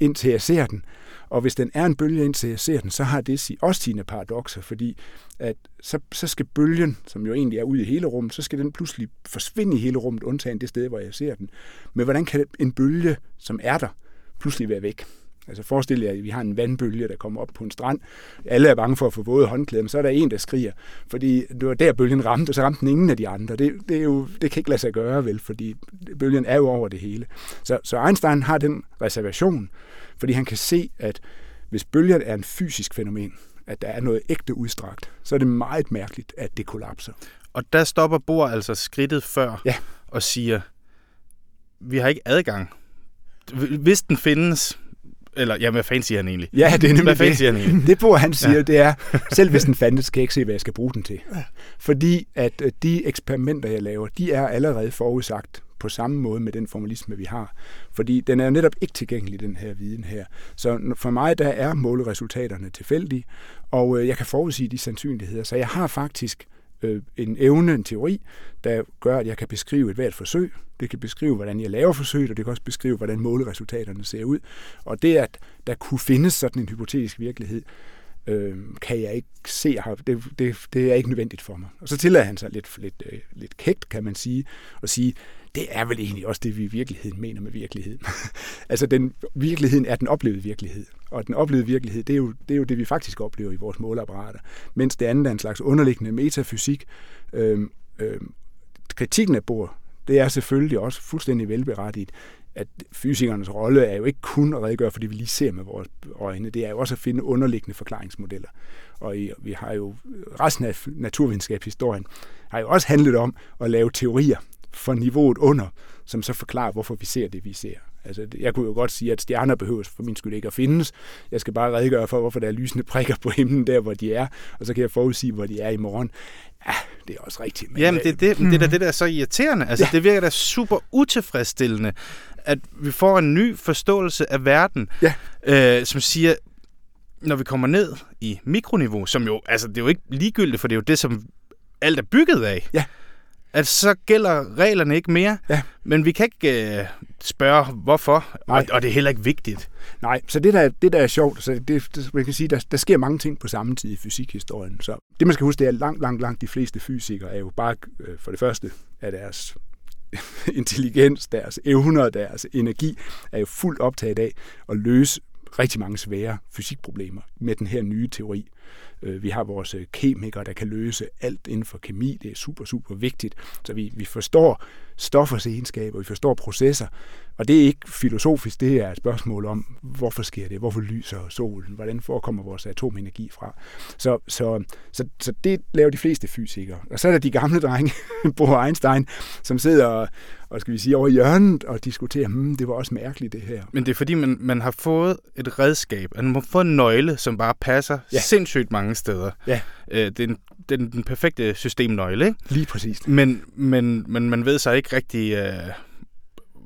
[0.00, 0.84] indtil jeg ser den?
[1.28, 4.04] Og hvis den er en bølge, indtil jeg ser den, så har det også sine
[4.04, 4.96] paradoxer, fordi
[5.38, 8.58] at så, så skal bølgen, som jo egentlig er ude i hele rummet, så skal
[8.58, 11.50] den pludselig forsvinde i hele rummet, undtagen det sted, hvor jeg ser den.
[11.94, 13.88] Men hvordan kan en bølge, som er der,
[14.38, 15.04] pludselig være væk?
[15.48, 18.00] Altså forestil jer, at vi har en vandbølge, der kommer op på en strand.
[18.44, 20.72] Alle er bange for at få våde håndklæder, men så er der en, der skriger.
[21.10, 23.56] Fordi det var der, bølgen ramte, og så ramte den ingen af de andre.
[23.56, 25.74] Det, det, er jo, det kan ikke lade sig gøre, vel, fordi
[26.18, 27.26] bølgen er jo over det hele.
[27.62, 29.70] Så, så Einstein har den reservation,
[30.18, 31.20] fordi han kan se, at
[31.70, 33.32] hvis bølgen er en fysisk fænomen,
[33.66, 37.12] at der er noget ægte udstrakt, så er det meget mærkeligt, at det kollapser.
[37.52, 39.74] Og der stopper Bohr altså skridtet før ja.
[40.08, 40.60] og siger,
[41.80, 42.70] vi har ikke adgang.
[43.80, 44.78] Hvis den findes,
[45.36, 46.48] eller, ja, hvad fanden siger han egentlig?
[46.52, 47.86] Ja, det er nemlig hvad fanden siger han egentlig?
[47.86, 48.62] Det, Bohr, han siger, ja.
[48.62, 48.94] det er,
[49.32, 51.20] selv hvis den fandtes, skal jeg ikke se, hvad jeg skal bruge den til.
[51.34, 51.42] Ja.
[51.78, 56.52] Fordi at øh, de eksperimenter, jeg laver, de er allerede forudsagt på samme måde med
[56.52, 57.56] den formalisme, vi har.
[57.92, 60.24] Fordi den er netop ikke tilgængelig, den her viden her.
[60.56, 63.24] Så for mig, der er måleresultaterne tilfældige,
[63.70, 65.44] og øh, jeg kan forudsige de sandsynligheder.
[65.44, 66.46] Så jeg har faktisk
[66.82, 68.20] øh, en evne, en teori,
[68.64, 70.52] der gør, at jeg kan beskrive et hvert forsøg.
[70.80, 74.24] Det kan beskrive, hvordan jeg laver forsøget, og det kan også beskrive, hvordan måleresultaterne ser
[74.24, 74.38] ud.
[74.84, 77.62] Og det, at der kunne findes sådan en hypotetisk virkelighed,
[78.26, 81.68] øh, kan jeg ikke se, det, det, det er ikke nødvendigt for mig.
[81.80, 84.44] Og så tillader han sig lidt, lidt, øh, lidt kægt, kan man sige,
[84.82, 85.14] at sige,
[85.54, 88.00] det er vel egentlig også det, vi i virkeligheden mener med virkeligheden.
[88.68, 90.86] altså, den, virkeligheden er den oplevede virkelighed.
[91.10, 93.56] Og den oplevede virkelighed, det er, jo, det er jo det, vi faktisk oplever i
[93.56, 94.38] vores måleapparater.
[94.74, 96.84] Mens det andet er en slags underliggende metafysik.
[97.32, 98.32] Øhm, øhm,
[98.96, 99.76] kritikken af Bohr,
[100.08, 102.10] det er selvfølgelig også fuldstændig velberettiget,
[102.54, 105.64] at fysikernes rolle er jo ikke kun at redegøre for det, vi lige ser med
[105.64, 106.50] vores øjne.
[106.50, 108.48] Det er jo også at finde underliggende forklaringsmodeller.
[109.00, 109.94] Og vi har jo
[110.40, 112.06] resten af naturvidenskabshistorien
[112.48, 114.38] har jo også handlet om at lave teorier
[114.70, 115.66] for niveauet under,
[116.04, 117.74] som så forklarer, hvorfor vi ser det, vi ser.
[118.04, 120.92] Altså, jeg kunne jo godt sige, at stjerner behøver for min skyld ikke at findes.
[121.30, 124.14] Jeg skal bare redegøre for, hvorfor der er lysende prikker på himlen der, hvor de
[124.14, 124.26] er,
[124.60, 126.10] og så kan jeg forudsige, hvor de er i morgen.
[126.66, 126.72] Ja,
[127.08, 127.72] det er også rigtigt.
[127.72, 129.66] Men Jamen, det, det, det, det, der, det der er så irriterende.
[129.66, 129.96] Altså, ja.
[129.96, 131.92] det virker da super utilfredsstillende,
[132.38, 135.14] at vi får en ny forståelse af verden, ja.
[135.46, 136.34] øh, som siger,
[137.20, 140.68] når vi kommer ned i mikroniveau, som jo, altså det er jo ikke ligegyldigt, for
[140.68, 141.22] det er jo det, som
[141.80, 142.68] alt er bygget af.
[142.74, 142.84] Ja
[143.52, 145.62] at så gælder reglerne ikke mere, ja.
[145.84, 146.86] men vi kan ikke øh,
[147.24, 149.70] spørge, hvorfor, og, og det er heller ikke vigtigt.
[150.02, 152.64] Nej, så det der, det der er sjovt, så det, det, man kan sige, der,
[152.70, 154.80] der sker mange ting på samme tid i fysikhistorien.
[154.80, 157.38] Så det man skal huske, det er, at langt, langt, langt de fleste fysikere er
[157.38, 159.56] jo bare, øh, for det første, af deres
[160.60, 162.98] intelligens, deres evner, deres energi,
[163.32, 164.32] er jo fuldt optaget af
[164.68, 165.20] at løse
[165.58, 168.46] rigtig mange svære fysikproblemer med den her nye teori.
[169.02, 172.18] Øh, vi har vores øh, kemikere, der kan løse alt inden for kemi.
[172.22, 173.34] Det er super, super vigtigt.
[173.64, 174.64] Så vi, vi forstår
[174.96, 176.86] stoffers egenskaber, vi forstår processer.
[177.40, 180.58] Og det er ikke filosofisk, det er et spørgsmål om, hvorfor sker det?
[180.58, 181.72] Hvorfor lyser solen?
[181.74, 183.54] Hvordan forekommer vores atomenergi fra?
[183.98, 186.78] Så, så, så, så det laver de fleste fysikere.
[186.90, 187.92] Og så er der de gamle drenge,
[188.36, 189.06] Bo Einstein,
[189.42, 190.08] som sidder og,
[190.50, 193.62] og skal vi sige, over hjørnet og diskuterer, hmm, det var også mærkeligt det her.
[193.72, 197.16] Men det er fordi, man, man har fået et redskab, man har fået en nøgle,
[197.16, 198.20] som bare passer ja.
[198.20, 199.30] sindssygt mange steder.
[199.46, 199.60] Ja.
[199.90, 200.38] Øh, det er en
[200.68, 202.38] den, den perfekte systemnøgle, ikke?
[202.48, 203.06] Lige præcis.
[203.06, 205.68] Men, men, men man ved så ikke rigtig, øh,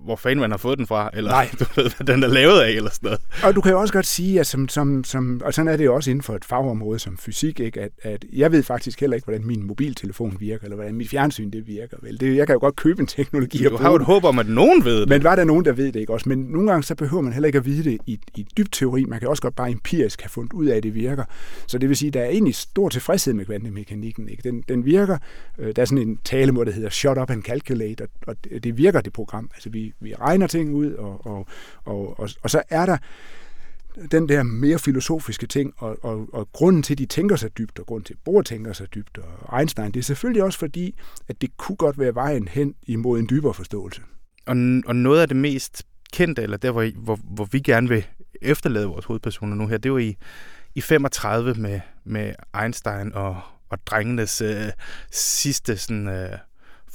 [0.05, 1.51] hvor fanden man har fået den fra, eller Nej.
[1.61, 3.21] du ved, hvad den er lavet af, eller sådan noget.
[3.45, 5.85] Og du kan jo også godt sige, at som, som, som, og sådan er det
[5.85, 7.81] jo også inden for et fagområde som fysik, ikke?
[7.81, 11.51] At, at jeg ved faktisk heller ikke, hvordan min mobiltelefon virker, eller hvordan mit fjernsyn
[11.51, 11.97] det virker.
[12.03, 12.21] Vel?
[12.21, 13.65] Det, jeg kan jo godt købe en teknologi.
[13.65, 15.09] Du har jo et håb om, at nogen ved det.
[15.09, 16.29] Men var der nogen, der ved det ikke også?
[16.29, 19.05] Men nogle gange så behøver man heller ikke at vide det i, i dyb teori.
[19.05, 21.25] Man kan også godt bare empirisk have fundet ud af, at det virker.
[21.67, 24.29] Så det vil sige, at der er egentlig stor tilfredshed med kvantemekanikken.
[24.29, 24.43] Ikke?
[24.43, 25.19] Den, den virker.
[25.59, 28.79] Øh, der er sådan en talemåde, der hedder shut up and calculate, og, og det
[28.79, 29.51] virker det program.
[29.55, 31.47] Altså vi, vi regner regner ting ud, og, og,
[31.85, 32.97] og, og, og så er der
[34.11, 37.79] den der mere filosofiske ting, og, og, og grunden til, at de tænker sig dybt,
[37.79, 40.95] og grunden til, at Bohr tænker sig dybt, og Einstein, det er selvfølgelig også fordi,
[41.29, 44.03] at det kunne godt være vejen hen imod en dybere forståelse.
[44.47, 48.07] Og, og noget af det mest kendte, eller der, hvor, hvor, hvor vi gerne vil
[48.43, 50.17] efterlade vores hovedpersoner nu her, det var i,
[50.75, 54.67] i 35 med, med Einstein og, og drengenes øh,
[55.11, 56.39] sidste sådan, øh,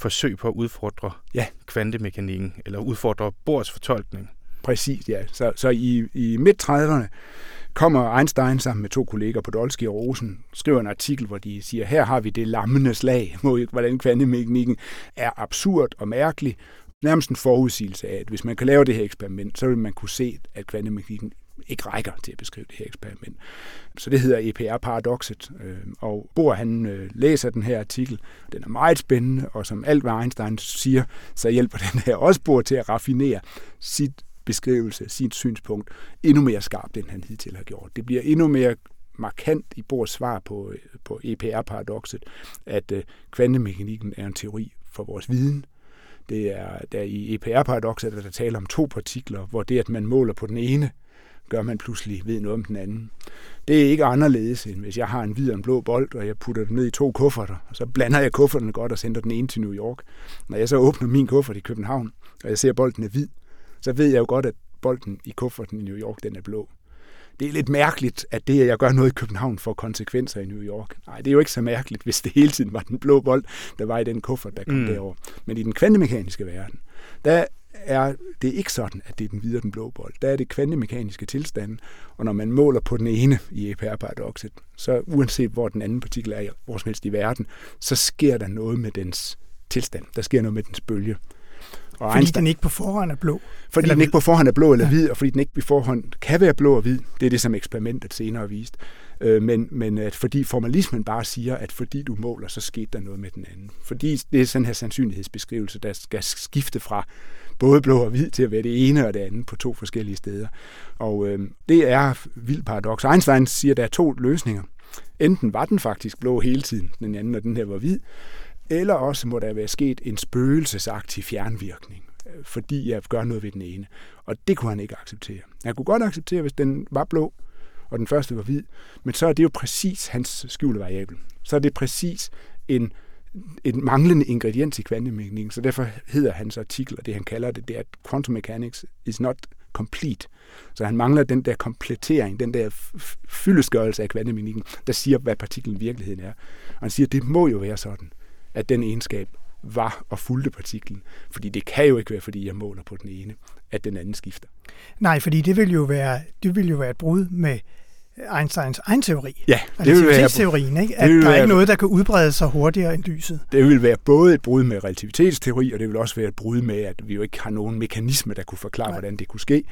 [0.00, 1.46] forsøg på at udfordre ja.
[1.66, 4.30] kvantemekanikken, eller udfordre Bohrs fortolkning.
[4.62, 5.26] Præcis, ja.
[5.32, 7.06] Så, så i, i midt-30'erne
[7.74, 11.62] kommer Einstein sammen med to kolleger på Dolsky og Rosen, skriver en artikel, hvor de
[11.62, 14.76] siger, her har vi det lammende slag mod, hvordan kvantemekanikken
[15.16, 16.56] er absurd og mærkelig,
[17.02, 19.92] nærmest en forudsigelse af, at hvis man kan lave det her eksperiment, så vil man
[19.92, 21.32] kunne se, at kvantemekanikken
[21.68, 23.36] ikke rækker til at beskrive det her eksperiment.
[23.98, 28.20] Så det hedder EPR-paradokset, øh, og Bohr han øh, læser den her artikel.
[28.52, 31.04] Den er meget spændende, og som alt hvad Einstein siger,
[31.34, 33.40] så hjælper den her også Bohr til at raffinere
[33.80, 35.90] sit beskrivelse, sit synspunkt,
[36.22, 37.90] endnu mere skarpt, end han hidtil har gjort.
[37.96, 38.76] Det bliver endnu mere
[39.18, 42.22] markant i Bohrs svar på, øh, på EPR-paradokset,
[42.66, 45.64] at øh, kvantemekanikken er en teori for vores viden,
[46.30, 50.06] det er der i EPR-paradokset, at der taler om to partikler, hvor det, at man
[50.06, 50.90] måler på den ene,
[51.50, 53.10] gør man pludselig ved noget om den anden.
[53.68, 56.26] Det er ikke anderledes, end hvis jeg har en hvid og en blå bold, og
[56.26, 59.20] jeg putter den ned i to kufferter, og så blander jeg kufferterne godt og sender
[59.20, 59.98] den ene til New York.
[60.48, 62.12] Når jeg så åbner min kuffert i København,
[62.44, 63.28] og jeg ser, at bolden er hvid,
[63.80, 66.68] så ved jeg jo godt, at bolden i kufferten i New York, den er blå
[67.40, 70.46] det er lidt mærkeligt, at det, at jeg gør noget i København, får konsekvenser i
[70.46, 70.96] New York.
[71.06, 73.44] Nej, det er jo ikke så mærkeligt, hvis det hele tiden var den blå bold,
[73.78, 74.86] der var i den kuffert, der kom mm.
[74.86, 75.14] derover.
[75.46, 76.80] Men i den kvantemekaniske verden,
[77.24, 77.44] der
[77.74, 80.14] er det ikke sådan, at det er den hvide og den blå bold.
[80.22, 81.78] Der er det kvantemekaniske tilstand,
[82.16, 86.32] og når man måler på den ene i EPR-paradokset, så uanset hvor den anden partikel
[86.32, 87.46] er, hvor som helst i verden,
[87.80, 89.38] så sker der noget med dens
[89.70, 90.04] tilstand.
[90.16, 91.16] Der sker noget med dens bølge.
[92.00, 93.40] Og fordi Einstein, den ikke på forhånd er blå?
[93.70, 94.02] Fordi den hvid.
[94.02, 94.90] ikke på forhånd er blå eller ja.
[94.90, 96.98] hvid, og fordi den ikke på forhånd kan være blå og hvid.
[97.20, 98.76] Det er det, som eksperimentet senere har vist.
[99.20, 103.00] Øh, men, men at fordi formalismen bare siger, at fordi du måler, så skete der
[103.00, 103.70] noget med den anden.
[103.84, 107.06] Fordi det er sådan her sandsynlighedsbeskrivelse, der skal skifte fra
[107.60, 110.16] både blå og hvid til at være det ene og det andet på to forskellige
[110.16, 110.48] steder.
[110.98, 111.38] Og øh,
[111.68, 113.04] det er vildt paradoks.
[113.04, 114.62] Einstein siger, at der er to løsninger.
[115.18, 117.98] Enten var den faktisk blå hele tiden, den anden, og den her var hvid,
[118.70, 123.52] eller også må der være sket en spøgelsesagtig fjernvirkning, øh, fordi jeg gør noget ved
[123.52, 123.86] den ene.
[124.26, 125.40] Og det kunne han ikke acceptere.
[125.64, 127.32] Han kunne godt acceptere, hvis den var blå,
[127.90, 128.62] og den første var hvid,
[129.04, 131.16] men så er det jo præcis hans skjulte variabel.
[131.42, 132.30] Så er det præcis
[132.68, 132.92] en,
[133.64, 137.68] en manglende ingrediens i kvantemekanikken, så derfor hedder hans artikel, og det han kalder det,
[137.68, 139.36] det er, at quantum mechanics is not
[139.72, 140.28] complete.
[140.74, 142.70] Så han mangler den der komplettering, den der
[143.28, 146.32] fyldesgørelse af kvantemekanikken, der siger, hvad partiklen i virkeligheden er.
[146.68, 148.12] Og han siger, at det må jo være sådan
[148.54, 149.28] at den egenskab
[149.62, 151.02] var og fulgte partiklen.
[151.30, 153.34] Fordi det kan jo ikke være, fordi jeg måler på den ene,
[153.70, 154.48] at den anden skifter.
[154.98, 157.58] Nej, fordi det vil jo være, det vil jo være et brud med
[158.38, 159.44] Einsteins egen teori.
[159.48, 160.98] Ja, det altså vil være teorien, ikke?
[160.98, 163.40] At der er ikke noget, der kan udbrede sig hurtigere end lyset.
[163.52, 166.62] Det vil være både et brud med relativitetsteori, og det vil også være et brud
[166.62, 169.00] med, at vi jo ikke har nogen mekanisme, der kunne forklare, Nej.
[169.00, 169.64] hvordan det kunne ske.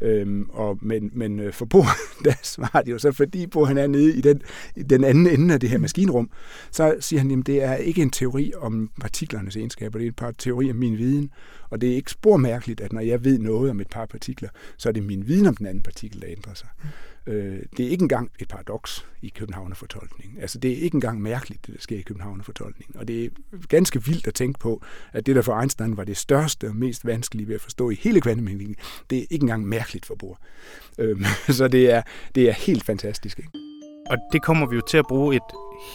[0.00, 1.84] Øhm, og, men, men øh, for Bo,
[2.24, 4.40] der svarer det jo så, fordi Bo han er nede i den,
[4.76, 6.30] i den anden ende af det her maskinrum,
[6.70, 10.16] så siger han, at det er ikke en teori om partiklernes egenskaber, det er et
[10.16, 11.30] par teori om min viden,
[11.70, 14.48] og det er ikke spor mærkeligt, at når jeg ved noget om et par partikler,
[14.76, 16.68] så er det min viden om den anden partikel, der ændrer sig.
[16.82, 16.88] Mm.
[17.26, 20.38] Øh, det er ikke engang et paradoks i Københavnerfortolkning.
[20.40, 22.96] Altså, det er ikke engang mærkeligt, det der sker i Københavnerfortolkning.
[22.98, 23.28] Og det er
[23.68, 27.06] ganske vildt at tænke på, at det, der for Einstein var det største og mest
[27.06, 28.76] vanskelige ved at forstå i hele kvantemekanikken,
[29.10, 30.38] det er ikke engang mærkeligt for Bohr.
[30.98, 31.26] Øh,
[31.58, 32.02] så det er,
[32.34, 33.38] det er helt fantastisk.
[33.38, 33.50] Ikke?
[34.10, 35.42] Og det kommer vi jo til at bruge et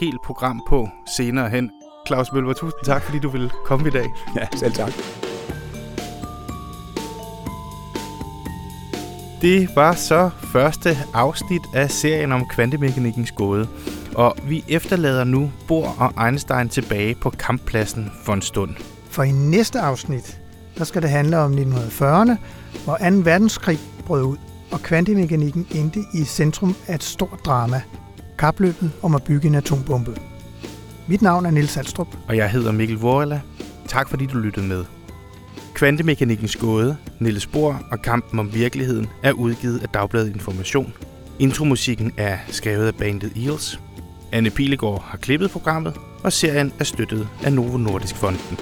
[0.00, 1.70] helt program på senere hen.
[2.06, 4.06] Claus Mølver, tusind tak, fordi du ville komme i dag.
[4.36, 5.31] Ja, selv tak.
[9.42, 13.68] Det var så første afsnit af serien om kvantemekanikkens gåde.
[14.14, 18.70] Og vi efterlader nu Bohr og Einstein tilbage på kamppladsen for en stund.
[19.10, 20.40] For i næste afsnit,
[20.78, 22.36] der skal det handle om 1940'erne,
[22.84, 23.04] hvor 2.
[23.24, 24.36] verdenskrig brød ud,
[24.72, 27.82] og kvantemekanikken endte i centrum af et stort drama.
[28.38, 30.16] Kapløbet om at bygge en atombombe.
[31.06, 32.08] Mit navn er Nils Alstrup.
[32.28, 33.40] Og jeg hedder Mikkel Vorela.
[33.88, 34.84] Tak fordi du lyttede med.
[35.82, 40.94] Kvantemekanikkens gåde, Niels Bohr og kampen om virkeligheden er udgivet af Dagbladet Information.
[41.38, 43.80] Intromusikken er skrevet af bandet Eels.
[44.32, 48.58] Anne Pilegaard har klippet programmet, og serien er støttet af Novo Nordisk Fonden.